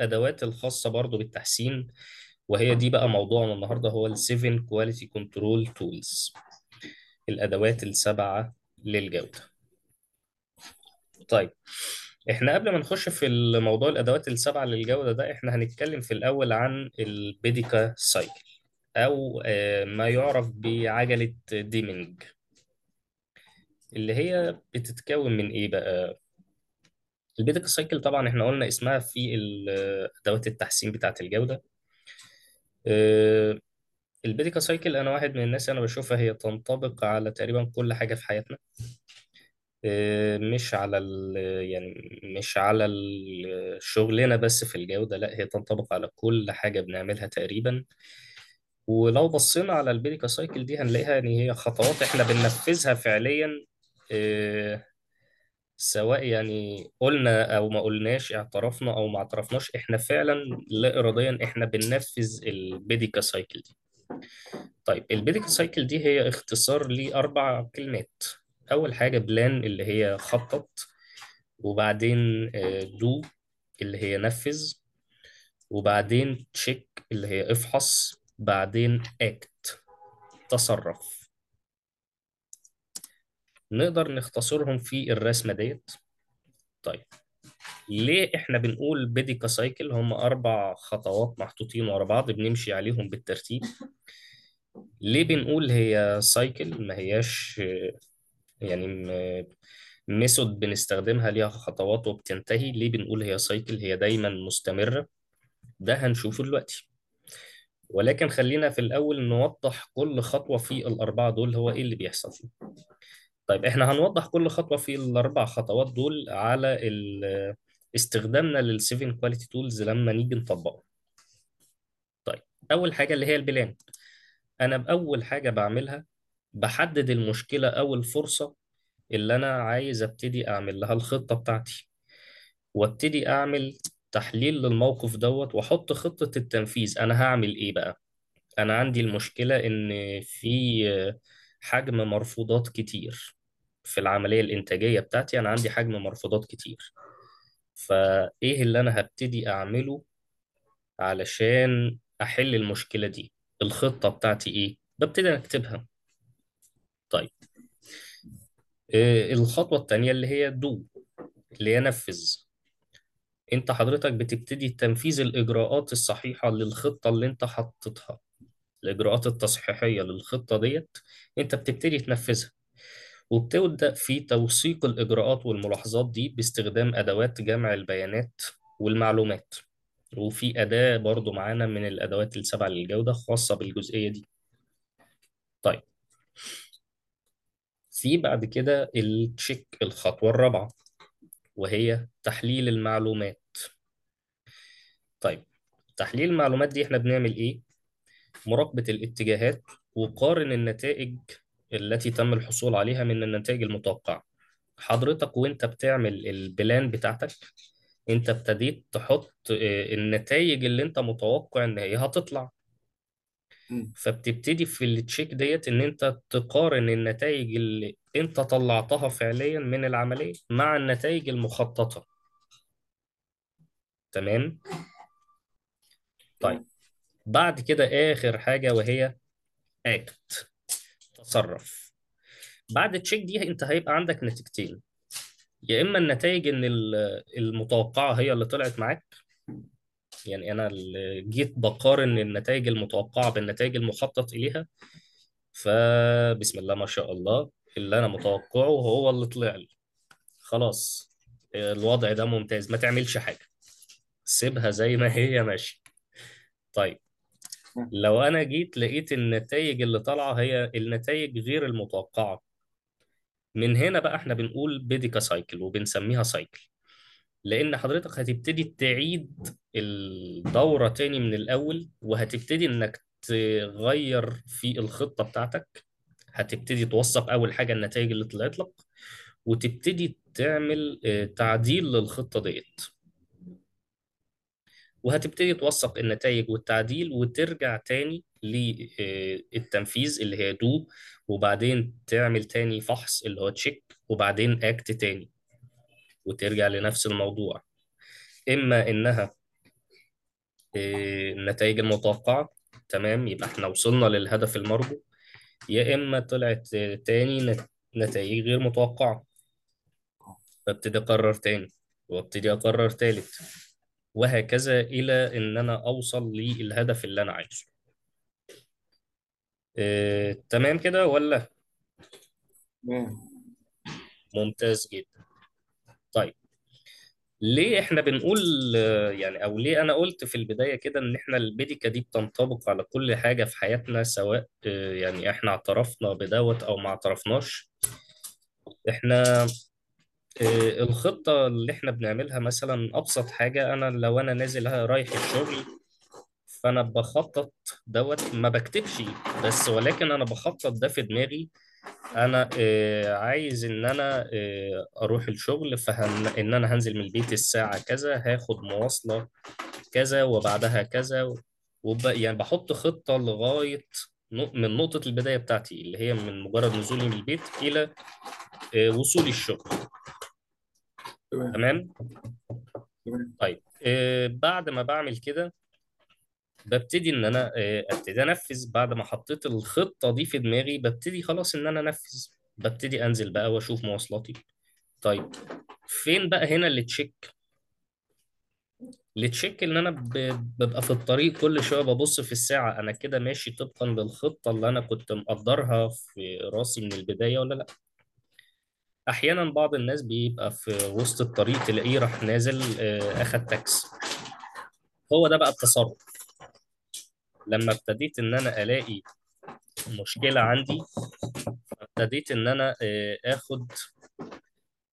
الأدوات 0.00 0.42
الخاصة 0.42 0.90
برضو 0.90 1.18
بالتحسين 1.18 1.88
وهي 2.50 2.74
دي 2.74 2.90
بقى 2.90 3.08
موضوعنا 3.08 3.52
النهاردة 3.54 3.88
هو 3.88 4.06
ال 4.06 4.18
7 4.18 4.58
Quality 4.58 5.06
Control 5.18 5.68
Tools 5.68 6.32
الأدوات 7.28 7.82
السبعة 7.82 8.54
للجودة. 8.84 9.38
طيب 11.28 11.50
إحنا 12.30 12.54
قبل 12.54 12.72
ما 12.72 12.78
نخش 12.78 13.08
في 13.08 13.26
الموضوع 13.26 13.88
الأدوات 13.88 14.28
السبعة 14.28 14.64
للجودة 14.64 15.12
ده 15.12 15.32
إحنا 15.32 15.54
هنتكلم 15.54 16.00
في 16.00 16.14
الأول 16.14 16.52
عن 16.52 16.90
البيديكا 16.98 17.94
سايكل 17.96 18.60
أو 18.96 19.42
آه، 19.46 19.84
ما 19.84 20.08
يعرف 20.08 20.50
بعجلة 20.54 21.34
ديمينج 21.52 22.22
اللي 23.96 24.14
هي 24.14 24.58
بتتكون 24.74 25.36
من 25.36 25.50
إيه 25.50 25.70
بقى؟ 25.70 26.20
ال 27.40 27.45
PDCA 27.45 27.66
cycle 27.66 28.00
طبعا 28.00 28.28
إحنا 28.28 28.46
قلنا 28.46 28.68
اسمها 28.68 28.98
في 28.98 29.34
ال- 29.34 30.10
أدوات 30.26 30.46
التحسين 30.46 30.92
بتاعة 30.92 31.14
الجودة. 31.20 31.62
آه، 32.86 33.58
cycle 34.58 34.96
أنا 34.96 35.10
واحد 35.10 35.34
من 35.34 35.42
الناس 35.42 35.68
أنا 35.70 35.80
بشوفها 35.80 36.18
هي 36.18 36.34
تنطبق 36.34 37.04
على 37.04 37.30
تقريبا 37.30 37.64
كل 37.74 37.92
حاجة 37.92 38.14
في 38.14 38.24
حياتنا. 38.24 38.58
آه، 39.84 40.38
مش 40.38 40.74
على 40.74 40.98
ال 40.98 41.36
يعني 41.70 42.20
مش 42.38 42.58
على 42.58 42.86
ال- 42.86 43.78
شغلنا 43.82 44.36
بس 44.36 44.64
في 44.64 44.76
الجودة 44.78 45.16
لا 45.16 45.34
هي 45.40 45.46
تنطبق 45.46 45.92
على 45.92 46.08
كل 46.16 46.50
حاجة 46.50 46.80
بنعملها 46.80 47.26
تقريبا. 47.26 47.84
ولو 48.86 49.28
بصينا 49.28 49.72
على 49.72 49.90
ال 49.90 49.97
PDCA 49.97 50.26
cycle 50.26 50.66
دي 50.66 50.78
هنلاقيها 50.78 51.14
يعني 51.14 51.44
هي 51.46 51.54
خطوات 51.54 52.02
إحنا 52.02 52.22
بننفذها 52.22 52.94
فعليا 52.94 53.66
آه، 54.12 54.84
سواء 55.82 56.24
يعني 56.24 56.90
قلنا 57.00 57.56
أو 57.56 57.68
ما 57.68 57.80
قلناش 57.80 58.32
اعترفنا 58.32 58.96
أو 58.96 59.08
ما 59.08 59.18
اعترفناش 59.18 59.70
إحنا 59.76 59.96
فعلا 59.96 60.34
لا 60.68 60.98
اراديا 60.98 61.38
إحنا 61.44 61.64
بننفذ 61.64 62.40
ال 62.46 62.61
PDCA 62.61 63.20
cycle 63.20 63.60
دي. 63.60 63.76
طيب 64.84 65.06
ال 65.10 65.17
PDCA 65.17 65.46
cycle 65.46 65.86
دي 65.86 66.04
هي 66.04 66.28
اختصار 66.28 66.88
لأربع 66.88 67.62
كلمات. 67.62 68.22
أول 68.72 68.94
حاجة 68.94 69.18
plan 69.18 69.64
اللي 69.64 69.84
هي 69.84 70.18
خطط 70.18 70.70
وبعدين 71.58 72.50
do 72.98 73.22
اللي 73.82 73.98
هي 73.98 74.18
نفذ 74.18 74.74
وبعدين 75.70 76.46
check 76.52 76.88
اللي 77.12 77.26
هي 77.26 77.52
افحص 77.52 78.22
بعدين 78.38 79.02
act 79.20 79.82
تصرف. 80.48 81.19
نقدر 83.72 84.12
نختصرهم 84.12 84.78
في 84.78 85.12
الرسمة 85.12 85.52
ديت؟ 85.52 85.90
طيب 86.82 87.00
ليه 87.88 88.30
إحنا 88.34 88.58
بنقول 88.58 89.06
PDCA 89.06 89.46
cycle 89.46 89.92
هم 89.92 90.12
أربع 90.12 90.74
خطوات 90.74 91.34
محطوطين 91.38 91.88
ورا 91.88 92.04
بعض 92.04 92.30
بنمشي 92.30 92.72
عليهم 92.72 93.08
بالترتيب. 93.08 93.62
ليه 95.00 95.24
بنقول 95.24 95.70
هي 95.70 96.18
cycle 96.20 96.86
ما 96.86 96.94
هياش 96.96 97.62
يعني 98.60 98.86
method 100.08 100.58
بنستخدمها 100.60 101.30
ليها 101.30 101.48
خطوات 101.48 102.06
وبتنتهي. 102.06 102.72
ليه 102.72 102.90
بنقول 102.90 103.22
هي 103.22 103.38
cycle 103.38 103.76
هي 103.76 103.96
دايما 103.96 104.28
مستمرة. 104.28 105.06
ده 105.80 105.94
هنشوفه 105.94 106.44
دلوقتي. 106.44 106.90
ولكن 107.88 108.28
خلينا 108.28 108.70
في 108.70 108.80
الأول 108.80 109.22
نوضح 109.28 109.90
كل 109.94 110.20
خطوة 110.20 110.58
في 110.58 110.86
الأربعة 110.86 111.30
دول 111.30 111.54
هو 111.54 111.70
إيه 111.70 111.82
اللي 111.82 111.96
بيحصل 111.96 112.32
فيه 112.32 112.48
طيب 113.50 113.64
إحنا 113.64 113.92
هنوضح 113.92 114.26
كل 114.26 114.48
خطوة 114.48 114.78
في 114.78 114.94
الأربع 114.94 115.44
خطوات 115.44 115.92
دول 115.92 116.26
على 116.28 116.78
استخدامنا 117.94 118.58
لل 118.58 118.73
seven 118.73 119.12
quality 119.12 119.48
tools 119.48 119.82
لما 119.82 120.12
نيجي 120.12 120.34
نطبقه. 120.34 120.82
طيب 122.24 122.42
أول 122.72 122.94
حاجة 122.94 123.14
اللي 123.14 123.26
هي 123.26 123.36
ال 123.36 123.43
plan. 123.43 123.76
أنا 124.60 124.76
بأول 124.76 125.24
حاجة 125.24 125.50
بعملها 125.50 126.04
بحدد 126.52 127.10
المشكلة 127.10 127.68
أو 127.68 127.94
الفرصة 127.94 128.54
اللي 129.12 129.36
أنا 129.36 129.52
عايز 129.52 130.02
أبتدي 130.02 130.48
أعمل 130.48 130.80
لها 130.80 130.92
الخطة 130.92 131.34
بتاعتي 131.34 131.90
وأبتدي 132.74 133.28
أعمل 133.28 133.78
تحليل 134.12 134.54
للموقف 134.62 135.16
دوت 135.16 135.54
وأحط 135.54 135.92
خطة 135.92 136.38
التنفيذ. 136.38 136.98
أنا 136.98 137.22
هعمل 137.22 137.56
إيه 137.56 137.72
بقى؟ 137.74 138.00
أنا 138.58 138.74
عندي 138.78 139.00
المشكلة 139.00 139.56
إن 139.66 139.90
في 140.22 141.14
حجم 141.60 141.96
مرفوضات 141.96 142.68
كتير. 142.68 143.39
في 143.84 144.00
العملية 144.00 144.40
الإنتاجية 144.40 145.00
بتاعتي 145.00 145.38
أنا 145.38 145.48
عندي 145.48 145.70
حجم 145.70 145.92
مرفوضات 145.92 146.44
كتير. 146.44 146.92
فإيه 147.74 148.62
اللي 148.62 148.80
أنا 148.80 149.00
هبتدي 149.00 149.48
أعمله 149.48 150.02
علشان 151.00 151.98
أحل 152.22 152.54
المشكلة 152.54 153.06
دي؟ 153.06 153.32
الخطة 153.62 154.08
بتاعتي 154.08 154.50
إيه؟ 154.50 154.76
ببتدي 154.98 155.34
أكتبها. 155.34 155.86
طيب. 157.10 157.30
إيه 158.94 159.32
الخطوة 159.32 159.78
التانية 159.78 160.10
اللي 160.10 160.26
هي 160.26 160.50
دو 160.50 160.84
اللي 161.52 161.74
هي 161.74 161.80
نفذ. 161.80 162.36
أنت 163.52 163.70
حضرتك 163.70 164.12
بتبتدي 164.12 164.68
تنفيذ 164.68 165.20
الإجراءات 165.20 165.92
الصحيحة 165.92 166.50
للخطة 166.50 167.10
اللي 167.10 167.26
أنت 167.26 167.44
حطيتها. 167.44 168.20
الإجراءات 168.84 169.26
التصحيحية 169.26 170.02
للخطة 170.02 170.56
ديت 170.56 170.96
أنت 171.38 171.54
بتبتدي 171.54 171.98
تنفذها. 171.98 172.50
وبتبدأ 173.30 173.94
في 173.94 174.20
توثيق 174.20 174.84
الإجراءات 174.84 175.46
والملاحظات 175.46 176.10
دي 176.10 176.28
باستخدام 176.28 176.94
أدوات 176.94 177.40
جمع 177.40 177.74
البيانات 177.74 178.42
والمعلومات. 178.80 179.54
وفي 180.16 180.62
أداة 180.62 180.96
برضو 180.96 181.32
معانا 181.32 181.66
من 181.66 181.86
الأدوات 181.86 182.36
السبعة 182.36 182.68
للجودة 182.68 183.12
خاصة 183.12 183.54
بالجزئية 183.54 184.08
دي. 184.08 184.28
طيب. 185.62 185.82
في 187.90 188.16
بعد 188.16 188.44
كده 188.44 188.90
التشيك 188.96 189.66
الخطوة 189.82 190.30
الرابعة 190.30 190.68
وهي 191.56 192.06
تحليل 192.22 192.68
المعلومات. 192.68 193.42
طيب. 195.20 195.44
تحليل 195.96 196.30
المعلومات 196.30 196.68
دي 196.68 196.84
إحنا 196.84 196.98
بنعمل 196.98 197.36
إيه؟ 197.36 197.60
مراقبة 198.46 198.84
الاتجاهات 198.88 199.62
وقارن 199.94 200.52
النتائج 200.52 201.18
التي 201.72 202.10
تم 202.10 202.32
الحصول 202.32 202.74
عليها 202.74 203.04
من 203.04 203.22
النتائج 203.22 203.62
المتوقعة. 203.62 204.24
حضرتك 204.78 205.36
وانت 205.36 205.64
بتعمل 205.64 206.26
البلان 206.28 206.90
بتاعتك 206.90 207.30
انت 208.10 208.28
ابتديت 208.30 208.86
تحط 208.92 209.34
آه، 209.50 209.94
النتائج 209.94 210.64
اللي 210.64 210.82
انت 210.82 210.98
متوقع 210.98 211.64
ان 211.64 211.78
هي 211.78 211.96
هتطلع. 211.96 212.50
فبتبتدي 213.96 214.66
في 214.66 214.84
التشيك 214.84 215.34
ديت 215.34 215.68
ان 215.68 215.80
انت 215.80 216.20
تقارن 216.30 216.88
النتائج 216.90 217.56
اللي 217.56 217.96
انت 218.16 218.40
طلعتها 218.40 219.08
فعليا 219.08 219.58
من 219.58 219.84
العملية 219.84 220.32
مع 220.50 220.76
النتائج 220.76 221.28
المخططة. 221.28 222.06
تمام؟ 224.12 224.60
طيب. 226.40 226.64
بعد 227.26 227.60
كده 227.60 228.12
آخر 228.12 228.38
حاجة 228.38 228.74
وهي 228.74 229.14
اكت 229.86 230.49
تصرف 231.30 231.92
بعد 232.70 232.94
التشيك 232.94 233.24
دي 233.24 233.42
انت 233.42 233.64
هيبقى 233.64 233.96
عندك 233.96 234.24
نتيجتين. 234.24 234.80
يا 235.62 235.82
إما 235.82 235.98
النتائج 235.98 236.48
إن 236.48 236.64
ال- 236.64 237.22
المتوقعة 237.38 238.12
هي 238.12 238.32
اللي 238.32 238.44
طلعت 238.44 238.78
معاك. 238.78 239.04
يعني 240.26 240.52
أنا 240.52 240.68
جيت 241.28 241.52
بقارن 241.56 242.18
النتائج 242.18 242.68
المتوقعة 242.68 243.30
بالنتائج 243.30 243.76
المخطط 243.76 244.32
إليها. 244.32 244.66
فبسم 245.52 246.58
الله 246.58 246.74
ما 246.74 246.86
شاء 246.86 247.12
الله 247.12 247.50
اللي 247.76 247.98
أنا 247.98 248.08
متوقعه 248.08 248.68
هو 248.68 249.10
اللي 249.10 249.26
طلع 249.26 249.56
لي. 249.56 249.68
خلاص 250.38 251.10
الوضع 251.54 252.12
ده 252.12 252.24
ممتاز 252.24 252.70
ما 252.70 252.76
تعملش 252.76 253.18
حاجة. 253.18 253.46
سيبها 254.24 254.70
زي 254.70 254.96
ما 254.96 255.14
هي 255.14 255.42
ماشيه 255.42 255.78
طيب 256.72 256.98
لو 257.92 258.22
أنا 258.22 258.42
جيت 258.42 258.76
لقيت 258.76 259.12
النتائج 259.12 259.82
اللي 259.82 259.98
طالعة 260.00 260.32
هي 260.34 260.70
النتائج 260.74 261.38
غير 261.38 261.66
المتوقعة. 261.66 262.42
من 263.54 263.76
هنا 263.76 263.98
بقى 263.98 264.16
إحنا 264.16 264.34
بنقول 264.34 264.78
PDCA 264.78 265.20
cycle 265.20 265.62
وبنسميها 265.62 266.22
cycle 266.22 266.68
لأن 267.44 267.76
حضرتك 267.76 268.18
هتبتدي 268.18 268.64
تعيد 268.64 269.48
الدورة 269.76 270.88
تاني 270.88 271.18
من 271.20 271.34
الأول 271.34 271.88
وهتبتدي 272.00 272.66
إنك 272.66 273.02
تغير 273.22 274.30
في 274.46 274.78
الخطة 274.78 275.24
بتاعتك. 275.24 275.84
هتبتدي 276.34 276.86
توثق 276.86 277.30
أول 277.30 277.52
حاجة 277.52 277.72
النتائج 277.72 278.10
اللي 278.12 278.24
طلعت 278.24 278.58
لك 278.58 278.70
وتبتدي 279.46 280.18
تعمل 280.34 281.00
آه، 281.04 281.24
تعديل 281.24 281.84
للخطة 281.84 282.40
ديت. 282.40 282.80
وهتبتدي 285.02 285.54
توثق 285.54 285.98
النتائج 285.98 286.50
والتعديل 286.50 287.12
وترجع 287.12 287.76
تاني 287.76 288.24
للتنفيذ 288.42 290.20
اللي 290.20 290.36
هي 290.36 290.52
do 290.52 290.88
وبعدين 291.28 291.94
تعمل 292.06 292.44
تاني 292.44 292.80
فحص 292.80 293.22
اللي 293.22 293.40
هو 293.40 293.48
check 293.48 293.84
وبعدين 294.08 294.64
act 294.64 294.90
تاني 294.92 295.30
وترجع 296.24 296.66
لنفس 296.68 297.06
الموضوع. 297.06 297.62
إما 298.48 298.88
إنها 298.90 299.34
آه، 300.76 301.32
النتائج 301.32 301.78
المتوقعة 301.80 302.48
تمام 302.88 303.28
يبقى 303.28 303.48
إحنا 303.48 303.66
وصلنا 303.66 304.06
للهدف 304.06 304.56
المرجو 304.56 305.00
يا 305.68 305.94
إما 305.94 306.20
طلعت 306.20 306.68
آه، 306.74 306.94
تاني 306.94 307.40
نت- 307.40 307.70
نتائج 307.96 308.44
غير 308.44 308.58
متوقعة 308.60 309.24
فابتدي 310.66 310.98
أقرر 310.98 311.34
تاني 311.34 311.68
وأبتدي 312.08 312.52
أقرر 312.52 312.90
تالت. 312.90 313.30
وهكذا 314.14 314.80
إلى 314.80 315.36
إن 315.36 315.56
أنا 315.56 315.84
أوصل 315.86 316.32
للهدف 316.32 317.04
اللي 317.04 317.22
أنا 317.22 317.32
عايزه. 317.32 317.66
آه 319.78 320.36
تمام 320.48 320.78
كده 320.78 321.06
ولا؟ 321.06 321.48
ممتاز 324.34 324.88
جدا. 324.92 325.24
طيب 326.12 326.34
ليه 327.42 327.80
إحنا 327.80 328.00
بنقول 328.00 328.38
آه، 328.76 329.10
يعني 329.10 329.44
أو 329.44 329.58
ليه 329.58 329.80
أنا 329.80 329.92
قلت 329.92 330.24
في 330.24 330.34
البداية 330.34 330.74
كده 330.76 331.00
إن 331.00 331.16
إحنا 331.16 331.36
البيديكا 331.36 331.88
دي 331.88 332.00
بتنطبق 332.00 332.68
على 332.70 332.82
كل 332.82 333.14
حاجة 333.16 333.44
في 333.44 333.56
حياتنا 333.56 334.02
سواء 334.02 334.46
آه، 334.66 334.92
يعني 334.94 335.30
إحنا 335.30 335.50
اعترفنا 335.50 336.12
بدوت 336.12 336.62
أو 336.62 336.76
ما 336.76 336.88
اعترفناش؟ 336.88 337.70
إحنا 338.88 339.46
آه، 340.42 340.82
الخطة 340.82 341.46
اللي 341.46 341.72
إحنا 341.72 341.90
بنعملها 341.90 342.38
مثلا 342.38 342.90
أبسط 342.98 343.28
حاجة 343.30 343.72
أنا 343.74 343.90
لو 343.90 344.20
أنا 344.20 344.34
نازل 344.34 344.66
رايح 344.86 345.08
الشغل 345.12 345.56
فأنا 346.62 346.82
بخطط 346.82 347.52
دوت 347.86 348.34
ما 348.34 348.48
بكتبش 348.48 349.02
بس 349.44 349.68
ولكن 349.68 350.12
أنا 350.12 350.24
بخطط 350.24 350.72
ده 350.72 350.88
في 350.88 351.02
دماغي. 351.02 351.50
أنا 352.16 352.48
آه، 352.58 353.14
عايز 353.14 353.64
إن 353.64 353.84
أنا 353.84 354.28
آه، 354.32 354.86
أروح 355.02 355.28
الشغل 355.28 355.78
فهن 355.78 356.26
إن 356.26 356.54
أنا 356.54 356.74
هنزل 356.74 356.94
من 356.94 357.00
البيت 357.00 357.32
الساعة 357.32 357.78
كذا 357.82 358.22
هاخد 358.26 358.56
مواصلة 358.62 359.28
كذا 359.92 360.22
وبعدها 360.24 360.82
كذا 360.82 361.34
وب... 361.82 362.04
يعني 362.04 362.36
بحط 362.36 362.72
خطة 362.72 363.16
لغاية 363.16 363.84
من 364.32 364.76
نقطة 364.76 365.08
البداية 365.08 365.36
بتاعتي 365.36 365.80
اللي 365.82 365.98
هي 365.98 366.14
من 366.14 366.42
مجرد 366.42 366.76
نزولي 366.76 367.04
من 367.08 367.12
البيت 367.12 367.40
إلى 367.62 367.90
وصولي 368.94 369.30
الشغل. 369.30 369.70
تمام. 371.30 371.52
تمام؟ 371.52 371.88
تمام. 373.06 373.34
طيب 373.40 373.60
آه، 373.86 374.26
بعد 374.26 374.70
ما 374.70 374.82
بعمل 374.82 375.16
كده 375.16 375.52
ببتدي 376.66 377.10
إن 377.10 377.24
أنا 377.24 377.52
آه، 377.56 377.86
ابتدي 377.90 378.22
أنفذ. 378.22 378.70
بعد 378.70 378.92
ما 378.92 379.04
حطيت 379.04 379.46
الخطة 379.46 380.10
دي 380.14 380.24
في 380.24 380.38
دماغي 380.38 380.78
ببتدي 380.78 381.22
خلاص 381.22 381.54
إن 381.54 381.66
أنا 381.66 381.80
أنفذ. 381.80 382.26
ببتدي 382.58 383.06
أنزل 383.06 383.30
بقى 383.32 383.52
وأشوف 383.52 383.84
مواصلاتي. 383.84 384.32
طيب 385.00 385.26
فين 385.86 386.28
بقى 386.28 386.46
هنا 386.46 386.66
ال 386.66 386.82
check؟ 386.82 387.14
ال 389.16 389.28
check 389.28 389.62
إن 389.64 389.76
أنا 389.76 389.90
ببقى 390.58 390.82
في 390.82 390.90
الطريق 390.90 391.40
كل 391.40 391.62
شوية 391.62 391.82
ببص 391.82 392.20
في 392.20 392.32
الساعة 392.32 392.80
أنا 392.80 392.92
كده 392.92 393.18
ماشي 393.18 393.50
طبقا 393.50 393.86
للخطه 393.86 394.50
اللي 394.50 394.68
أنا 394.68 394.80
كنت 394.80 395.12
مقدرها 395.12 395.88
في 395.88 396.36
راسي 396.52 396.80
من 396.80 396.92
البداية 396.92 397.38
ولا 397.38 397.54
لأ؟ 397.54 397.66
أحيانا 399.10 399.50
بعض 399.50 399.74
الناس 399.74 400.02
بيبقى 400.02 400.52
في 400.52 400.86
وسط 400.86 401.20
الطريق 401.20 401.64
تلاقيه 401.64 401.98
راح 401.98 402.22
نازل 402.22 402.62
آه، 402.80 403.22
أخد 403.22 403.46
تاكسي 403.46 403.86
هو 405.12 405.28
ده 405.28 405.36
بقى 405.36 405.48
التصرف. 405.48 405.96
لما 407.46 407.72
ابتديت 407.72 408.18
إن 408.18 408.34
أنا 408.34 408.62
ألاقي 408.62 409.02
مشكلة 409.88 410.40
عندي 410.40 410.78
ابتديت 411.82 412.30
إن 412.30 412.48
أنا 412.48 412.76
آه، 412.82 413.18
آخد 413.24 413.72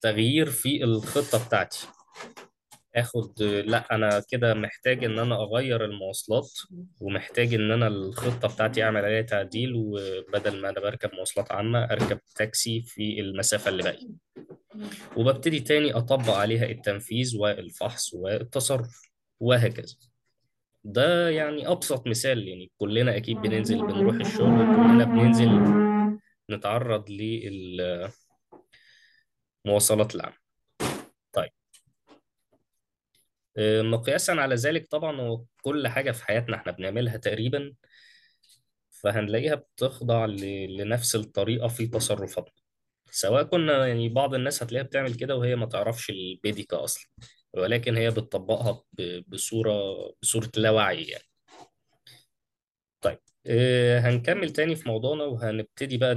تغيير 0.02 0.50
في 0.52 0.84
الخطة 0.84 1.46
بتاعتي. 1.48 1.88
آخد 2.96 3.42
لأ 3.44 3.96
أنا 3.96 4.24
كده 4.30 4.54
محتاج 4.54 5.04
إن 5.04 5.20
أنا 5.20 5.36
أغير 5.44 5.86
المواصلات 5.86 6.50
ومحتاج 7.00 7.54
إن 7.54 7.72
أنا 7.72 7.88
الخطة 7.88 8.48
بتاعتي 8.48 8.84
أعمل 8.84 9.06
عليها 9.06 9.22
تعديل 9.22 9.74
وبدل 9.76 10.62
ما 10.62 10.70
أنا 10.70 10.80
بركب 10.80 11.10
مواصلات 11.14 11.52
عامة 11.52 11.84
أركب 11.84 12.20
تاكسي 12.36 12.82
في 12.82 13.20
المسافة 13.20 13.70
اللي 13.70 13.84
باقية. 13.84 14.08
وببتدي 15.18 15.60
تاني 15.60 15.94
أطبق 15.94 16.34
عليها 16.34 16.66
التنفيذ 16.66 17.38
والفحص 17.38 18.14
والتصرف 18.14 19.02
وهكذا. 19.40 19.96
ده 20.84 21.30
يعني 21.30 21.68
أبسط 21.68 22.08
مثال 22.08 22.48
يعني 22.48 22.72
كلنا 22.78 23.18
أكيد 23.18 23.38
بننزل 23.38 23.88
بنروح 23.88 24.16
الشغل 24.16 24.54
وكلنا 24.62 25.04
بننزل 25.04 25.50
نتعرض 26.52 27.10
للمواصلات 29.66 30.16
العامة 30.16 30.36
طيب 31.34 31.50
آه، 31.50 31.52
مقياسا 33.60 34.32
على 34.32 34.56
ذلك 34.56 34.88
طبعا 34.88 35.22
هو 35.22 35.44
كل 35.62 35.88
حاجة 35.88 36.12
في 36.12 36.26
حياتنا 36.26 36.56
إحنا 36.58 36.72
بنعملها 36.72 37.18
تقريبا 37.18 37.74
فهنلاقيها 38.92 39.56
بتخضع 39.56 40.26
لنفس 40.26 41.16
الطريقة 41.16 41.68
في 41.68 41.88
تصرفاتنا. 41.88 42.54
سواء 43.12 43.44
كنا 43.44 43.88
يعني 43.88 44.10
بعض 44.10 44.34
الناس 44.34 44.64
هتلاقيها 44.64 44.88
بتعمل 44.88 45.14
كده 45.16 45.36
وهي 45.36 45.56
ما 45.56 45.66
تعرفش 45.66 46.10
البيديكا 46.10 46.84
أصلا 46.84 47.08
ولكن 47.54 47.98
هي 47.98 48.12
بتطبقها 48.12 48.84
بصورة 49.28 49.74
بصورة 50.22 50.52
لا 50.58 50.70
وعي 50.72 51.04
يعني. 51.04 51.24
طيب 53.02 53.20
آه، 53.48 54.00
هنكمل 54.00 54.50
تاني 54.50 54.76
في 54.76 54.90
موضوعنا 54.90 55.24
وهنبتدي 55.24 55.98
بقى 55.98 56.16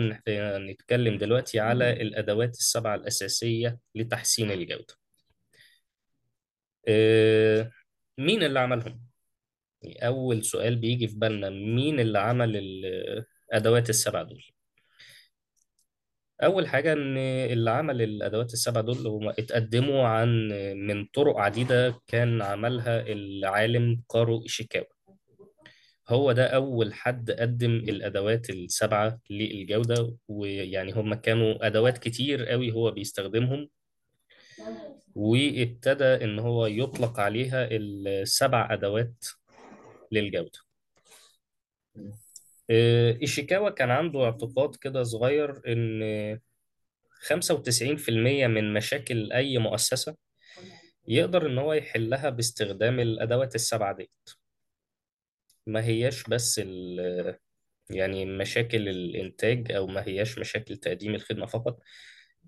نتكلم 0.59 1.18
دلوقتي 1.18 1.61
على 1.61 1.92
الأدوات 1.92 2.50
السبعة 2.50 2.94
الأساسية 2.94 3.79
لتحسين 3.94 4.50
الجودة. 4.50 4.94
آه، 4.94 4.99
مين 8.18 8.42
اللي 8.42 8.58
عملهم؟ 8.60 9.00
أول 10.02 10.44
سؤال 10.44 10.76
بيجي 10.76 11.08
في 11.08 11.16
بالنا 11.16 11.50
مين 11.50 12.00
اللي 12.00 12.18
عمل 12.18 12.56
الأدوات 12.56 13.90
السبعة 13.90 14.22
دول؟ 14.22 14.42
أول 16.42 16.68
حاجة 16.68 16.92
إن 16.92 17.16
اللي 17.52 17.70
عمل 17.70 18.02
الأدوات 18.02 18.52
السبعة 18.52 18.82
دول 18.82 19.06
هم 19.06 19.28
اتقدموا 19.28 20.06
عن 20.08 20.48
من 20.76 21.04
طرق 21.06 21.36
عديدة 21.36 22.00
كان 22.06 22.42
عملها 22.42 23.00
العالم 23.00 24.02
كارو 24.10 24.42
إيشيكاوا 24.42 24.86
هو 26.08 26.32
ده 26.32 26.46
أول 26.46 26.94
حد 26.94 27.30
قدم 27.30 27.70
الأدوات 27.70 28.50
السبعة 28.50 29.20
للجودة 29.30 30.16
ويعني 30.28 30.92
هم 30.92 31.14
كانوا 31.14 31.66
أدوات 31.66 31.98
كتير 31.98 32.44
قوي 32.46 32.72
هو 32.72 32.90
بيستخدمهم 32.90 33.68
وابتدى 35.14 36.04
إن 36.04 36.38
هو 36.38 36.66
يطلق 36.66 37.20
عليها 37.20 37.68
السبع 37.70 38.68
أدوات 38.72 39.24
للجودة. 40.12 40.58
آه، 42.70 43.18
إيشيكاوا 43.22 43.70
كان 43.70 43.90
عنده 43.90 44.24
اعتقاد 44.24 44.76
كده 44.76 45.02
صغير 45.02 45.60
إن 45.66 46.40
95% 47.20 48.46
من 48.46 48.72
مشاكل 48.72 49.32
أي 49.32 49.58
مؤسسة 49.58 50.16
يقدر 51.08 51.46
إن 51.46 51.58
هو 51.58 51.72
يحلها 51.72 52.30
باستخدام 52.30 53.00
الأدوات 53.00 53.54
السبعة 53.54 53.96
دي 53.96 54.10
ما 55.66 55.84
هياش 55.84 56.24
بس 56.24 56.60
يعني 57.90 58.24
مشاكل 58.24 58.88
الإنتاج 58.88 59.72
أو 59.72 59.86
ما 59.86 60.06
هياش 60.06 60.38
مشاكل 60.38 60.76
تقديم 60.76 61.14
الخدمة 61.14 61.46
فقط 61.46 61.80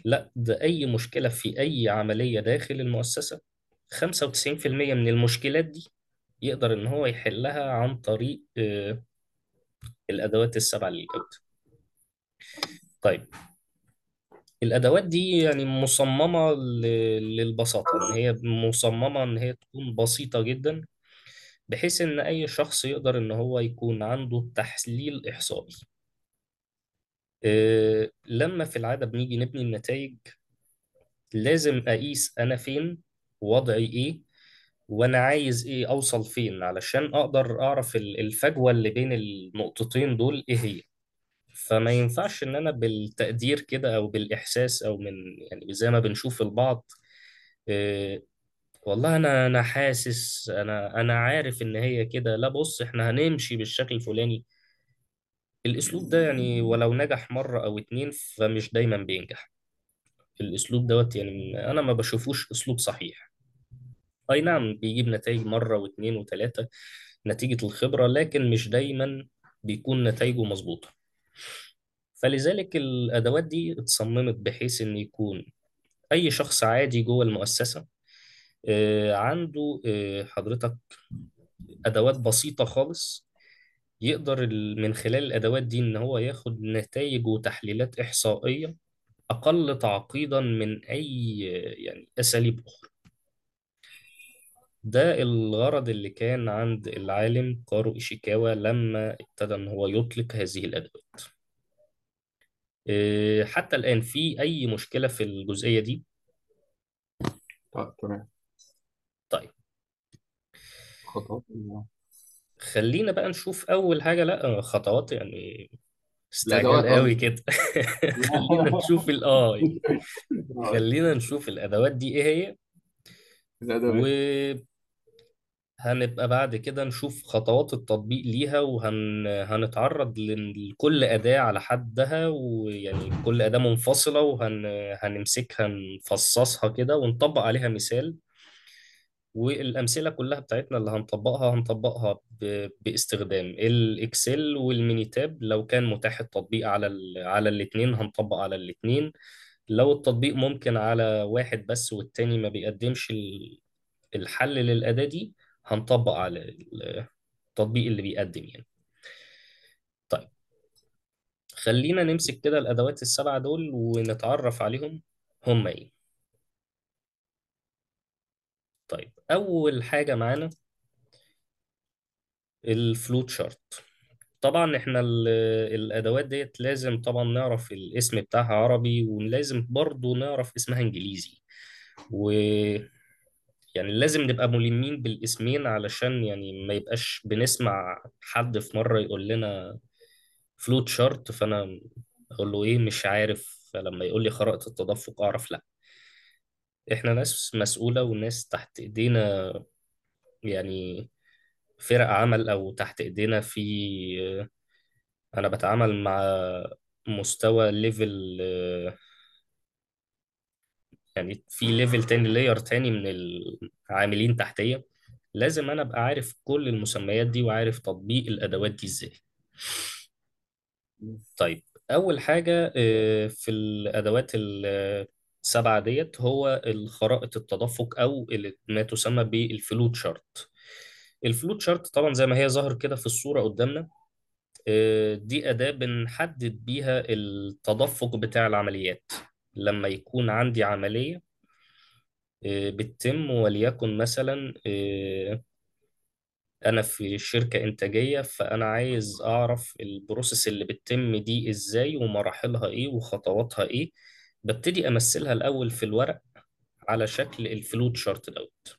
لا 0.04 0.30
ده 0.36 0.60
أي 0.62 0.86
مشكلة 0.86 1.28
في 1.28 1.60
أي 1.60 1.88
عملية 1.88 2.40
داخل 2.40 2.80
المؤسسة 2.80 3.40
95% 3.92 4.94
من 4.94 5.08
المشكلات 5.08 5.64
دي 5.64 5.88
يقدر 6.42 6.72
إن 6.72 6.86
هو 6.86 7.06
يحلها 7.06 7.70
عن 7.72 7.96
طريق 7.98 8.42
آه، 8.58 9.02
الأدوات 10.10 10.56
السبعة 10.56 10.88
للجودة 10.90 11.28
طيب 13.02 13.26
الأدوات 14.62 15.04
دي 15.04 15.38
يعني 15.38 15.64
مصممة 15.64 16.52
للبساطة 17.20 17.86
إن 17.96 18.12
هي 18.14 18.36
مصممة 18.42 19.22
إن 19.22 19.38
هي 19.38 19.52
تكون 19.52 19.94
بسيطة 19.96 20.42
جدا 20.42 20.84
بحيث 21.68 22.00
إن 22.00 22.20
أي 22.20 22.48
شخص 22.48 22.84
يقدر 22.84 23.18
إن 23.18 23.30
هو 23.32 23.60
يكون 23.60 24.02
عنده 24.02 24.48
تحليل 24.54 25.28
إحصائي. 25.28 25.74
إيه 27.44 28.12
لما 28.26 28.64
في 28.64 28.76
العادة 28.76 29.06
بنيجي 29.06 29.36
نبني 29.36 29.62
النتائج 29.62 30.16
لازم 31.34 31.82
أقيس 31.88 32.34
أنا 32.38 32.56
فين 32.56 32.98
وضعي 33.40 33.84
إيه 33.86 34.20
وأنا 34.88 35.18
عايز 35.18 35.66
إيه 35.66 35.88
أوصل 35.90 36.24
فين 36.24 36.62
علشان 36.62 37.14
أقدر 37.14 37.62
أعرف 37.62 37.96
ال- 37.96 38.20
الفجوة 38.20 38.70
اللي 38.72 38.90
بين 38.90 39.12
النقطتين 39.12 40.16
دول 40.16 40.44
إيه 40.48 40.58
هي. 40.58 40.82
فما 41.54 41.92
ينفعش 41.92 42.42
إن 42.44 42.56
أنا 42.56 42.70
بالتقدير 42.70 43.60
كده 43.60 43.96
أو 43.96 44.08
بالإحساس 44.08 44.82
أو 44.82 44.98
من 44.98 45.14
يعني 45.52 45.74
زي 45.74 45.90
ما 45.90 46.00
بنشوف 46.00 46.42
البعض 46.42 46.92
إيه 47.68 48.24
والله 48.82 49.16
أنا 49.16 49.46
أنا 49.46 49.62
حاسس 49.62 50.50
أنا 50.50 51.00
أنا 51.00 51.14
عارف 51.18 51.62
إن 51.62 51.76
هي 51.76 52.04
كده 52.06 52.36
لا 52.36 52.48
بص 52.48 52.82
إحنا 52.82 53.10
هنمشي 53.10 53.56
بالشكل 53.56 53.94
الفلاني. 53.94 54.44
الأسلوب 55.66 56.08
ده 56.08 56.26
يعني 56.26 56.60
ولو 56.60 56.94
نجح 56.94 57.30
مرة 57.30 57.64
أو 57.64 57.78
اتنين 57.78 58.10
فمش 58.10 58.72
دايما 58.72 58.96
بينجح. 58.96 59.52
الأسلوب 60.40 60.86
دوت 60.86 61.16
يعني 61.16 61.70
أنا 61.70 61.82
ما 61.82 61.92
بشوفوش 61.92 62.50
أسلوب 62.52 62.78
صحيح. 62.78 63.32
أي 64.32 64.40
نعم 64.40 64.76
بيجيب 64.76 65.08
نتائج 65.08 65.46
مرة 65.46 65.78
واتنين 65.78 66.16
وتلاتة 66.16 66.68
نتيجة 67.26 67.66
الخبرة 67.66 68.06
لكن 68.06 68.50
مش 68.50 68.68
دايما 68.68 69.26
بيكون 69.64 70.04
نتائجه 70.08 70.42
مظبوطة. 70.44 70.88
فلذلك 72.14 72.76
الأدوات 72.76 73.44
دي 73.44 73.72
اتصممت 73.72 74.34
بحيث 74.34 74.80
إن 74.80 74.96
يكون 74.96 75.44
أي 76.12 76.30
شخص 76.30 76.64
عادي 76.64 77.02
جوه 77.02 77.24
المؤسسة 77.24 77.86
آه، 78.68 79.14
عنده 79.14 79.80
آه، 79.86 80.24
حضرتك 80.24 80.76
أدوات 81.86 82.20
بسيطة 82.20 82.64
خالص 82.64 83.26
يقدر 84.02 84.42
ال- 84.44 84.82
من 84.82 84.94
خلال 84.94 85.24
الأدوات 85.24 85.62
دي 85.62 85.78
إن 85.78 85.96
هو 85.96 86.18
ياخد 86.18 86.62
نتائج 86.62 87.26
وتحليلات 87.26 88.00
إحصائية 88.00 88.74
أقل 89.30 89.78
تعقيدا 89.78 90.40
من 90.40 90.84
أي 90.84 91.38
يعني 91.84 92.08
أساليب 92.20 92.60
أخرى. 92.66 92.90
ده 94.84 95.22
الغرض 95.22 95.88
اللي 95.88 96.10
كان 96.10 96.48
عند 96.48 96.88
العالم 96.88 97.62
كارو 97.70 97.94
إيشيكاوا 97.94 98.54
لما 98.54 99.16
ابتدى 99.20 99.54
إن 99.54 99.68
هو 99.68 99.86
يطلق 99.86 100.32
هذه 100.36 100.64
الأدوات. 100.64 101.22
إيه، 102.88 103.44
حتى 103.44 103.76
الآن 103.76 104.00
في 104.00 104.40
أي 104.40 104.66
مشكلة 104.66 105.08
في 105.08 105.22
الجزئية 105.24 105.80
دي؟ 105.80 106.04
طيب 107.72 107.96
تمام. 107.98 108.28
طيب. 109.30 109.50
خطوات. 111.06 111.42
خلينا 112.62 113.12
بقى 113.12 113.28
نشوف 113.28 113.70
أول 113.70 114.02
حاجة 114.02 114.24
لأ 114.24 114.60
خطوات 114.60 115.12
يعني 115.12 115.70
استعجال 116.32 116.70
الادوات 116.70 116.98
قوي 116.98 117.14
كده. 117.14 117.42
خلينا 118.32 118.70
نشوف 118.76 119.08
الاي 119.08 119.80
آه، 120.60 120.64
خلينا 120.72 121.14
نشوف 121.14 121.48
الأدوات 121.48 121.92
دي 121.92 122.14
إيه 122.14 122.22
هي. 122.24 122.56
الادوات 123.62 124.62
وهنبقى 125.84 126.28
بعد 126.28 126.56
كده 126.56 126.84
نشوف 126.84 127.22
خطوات 127.26 127.74
التطبيق 127.74 128.26
ليها 128.26 128.60
وهنتعرض 128.60 130.18
لكل 130.18 131.04
أداة 131.04 131.38
على 131.38 131.60
حدها 131.60 132.28
ويعني 132.28 133.10
كل 133.24 133.42
أداة 133.42 133.58
منفصلة 133.58 134.20
وهنمسكها 134.20 135.68
نفصصها 135.68 136.70
كده 136.70 136.96
ونطبق 136.96 137.40
عليها 137.42 137.68
مثال. 137.68 138.16
والأمثلة 139.34 140.10
كلها 140.10 140.40
بتاعتنا 140.40 140.78
اللي 140.78 140.90
هنطبقها 140.90 141.54
هنطبقها 141.54 142.20
باستخدام 142.80 143.46
ال 143.46 143.65
Excel 143.65 144.56
وال 144.56 144.73
Minitab. 144.73 145.38
لو 145.42 145.66
كان 145.66 145.84
متاح 145.86 146.20
التطبيق 146.20 146.68
على. 146.68 147.14
على 147.18 147.48
الاتنين 147.48 147.94
هنطبق 147.94 148.36
على 148.36 148.56
الاتنين. 148.56 149.12
لو 149.68 149.92
التطبيق 149.92 150.34
ممكن 150.34 150.76
على 150.76 151.22
واحد 151.22 151.66
بس 151.66 151.92
والتاني 151.92 152.38
ما 152.38 152.48
بيقدمش 152.48 153.10
ال- 153.10 153.58
الحل 154.14 154.54
للأداة 154.54 155.04
دي 155.04 155.34
هنطبق 155.66 156.12
على 156.12 156.40
ال- 156.42 157.06
التطبيق 157.50 157.86
اللي 157.86 158.02
بيقدم 158.02 158.44
يعني. 158.44 158.66
طيب. 160.08 160.28
خلينا 161.54 162.04
نمسك 162.04 162.40
كده 162.40 162.58
الأدوات 162.58 163.02
السبعة 163.02 163.38
دول 163.38 163.70
ونتعرف 163.74 164.62
عليهم 164.62 165.02
هم 165.46 165.66
إيه. 165.66 166.01
طيب 168.92 169.12
أول 169.30 169.82
حاجة 169.82 170.14
معانا 170.14 170.50
الفلوت 172.64 173.30
شارت. 173.30 173.84
طبعا 174.40 174.76
إحنا 174.76 175.00
ال- 175.00 175.28
الأدوات 175.74 176.26
ديت 176.26 176.60
لازم 176.60 177.02
طبعا 177.02 177.24
نعرف 177.24 177.72
الاسم 177.72 178.20
بتاعها 178.20 178.54
عربي 178.54 179.04
ولازم 179.04 179.66
برضو 179.70 180.16
نعرف 180.16 180.52
اسمها 180.56 180.80
إنجليزي. 180.80 181.42
و 182.10 182.30
يعني 183.74 183.92
لازم 183.92 184.22
نبقى 184.22 184.48
ملمين 184.48 185.02
بالاسمين 185.02 185.66
علشان 185.66 186.24
يعني 186.24 186.66
ما 186.66 186.74
يبقاش 186.74 187.22
بنسمع 187.24 188.02
حد 188.20 188.58
في 188.58 188.76
مرة 188.76 189.00
يقول 189.00 189.28
لنا 189.28 189.78
فلوت 190.56 190.88
شارت 190.88 191.32
فأنا 191.32 191.80
أقول 192.32 192.52
له 192.52 192.64
إيه 192.64 192.78
مش 192.78 193.06
عارف 193.06 193.70
فلما 193.72 194.04
يقول 194.04 194.22
لي 194.24 194.30
خرائط 194.30 194.66
التدفق 194.68 195.22
أعرف 195.22 195.50
لأ. 195.50 195.62
إحنا 196.92 197.14
ناس 197.14 197.52
مسؤولة 197.54 198.02
وناس 198.02 198.48
تحت 198.48 198.80
ايدينا 198.80 199.52
يعني 200.42 201.08
فرق 201.78 202.06
عمل 202.08 202.48
أو 202.50 202.72
تحت 202.72 203.00
ايدينا 203.00 203.40
في 203.40 203.60
أنا 205.36 205.48
بتعامل 205.48 206.02
مع 206.04 206.22
مستوى 207.08 207.70
level 207.72 208.40
يعني 211.16 211.44
في 211.48 211.66
level 211.66 212.04
تاني 212.04 212.28
layer 212.28 212.56
تاني 212.58 212.90
من 212.90 213.06
العاملين 213.90 214.36
تحتية. 214.36 214.84
لازم 215.34 215.70
أنا 215.70 215.82
أبقى 215.82 216.00
عارف 216.04 216.34
كل 216.44 216.68
المسميات 216.68 217.26
دي 217.26 217.42
وعارف 217.42 217.78
تطبيق 217.78 218.26
الأدوات 218.26 218.70
دي 218.70 218.86
إزاي. 218.86 219.12
طيب 221.36 221.62
أول 221.90 222.20
حاجة 222.20 222.72
آه، 222.76 223.26
في 223.28 223.50
الأدوات 223.50 224.30
السبعة 225.44 225.80
ديت 225.80 226.20
هو 226.20 226.62
الخرائط 226.66 227.36
التدفق 227.36 228.00
اللي 228.00 228.56
ما 228.68 228.82
تسمى 228.82 229.24
بال 229.24 229.96
flowchart. 229.96 230.48
ال 231.24 231.60
flowchart 231.62 231.86
طبعا 231.86 232.14
زي 232.14 232.26
ما 232.26 232.36
هي 232.36 232.48
ظاهر 232.48 232.74
كده 232.74 232.96
في 232.96 233.06
الصورة 233.06 233.42
قدامنا 233.42 233.88
آه، 234.68 235.14
دي 235.14 235.50
أداة 235.50 235.70
بنحدد 235.70 236.64
بيها 236.64 237.02
التدفق 237.08 238.16
بتاع 238.16 238.46
العمليات. 238.46 239.12
لما 239.54 239.88
يكون 239.88 240.30
عندي 240.30 240.64
عملية 240.64 241.22
آه، 242.46 242.70
بتتم 242.70 243.30
وليكن 243.30 243.96
مثلا 243.98 244.54
آه، 244.66 245.42
أنا 246.66 246.82
في 246.82 247.18
شركة 247.18 247.64
إنتاجية 247.64 248.20
فأنا 248.22 248.64
عايز 248.64 249.20
أعرف 249.22 249.74
ال 249.80 249.89
process 249.89 250.48
اللي 250.48 250.64
بتتم 250.64 251.16
دي 251.16 251.50
إزاي 251.50 251.96
ومراحلها 251.96 252.66
إيه 252.66 252.88
وخطواتها 252.88 253.64
إيه. 253.64 253.90
ببتدي 254.44 254.88
أمثلها 254.88 255.32
الأول 255.32 255.70
في 255.70 255.82
الورق 255.82 256.20
على 256.88 257.06
شكل 257.06 257.46
ال 257.46 257.96
flowchart 257.96 258.30
دوت. 258.30 258.78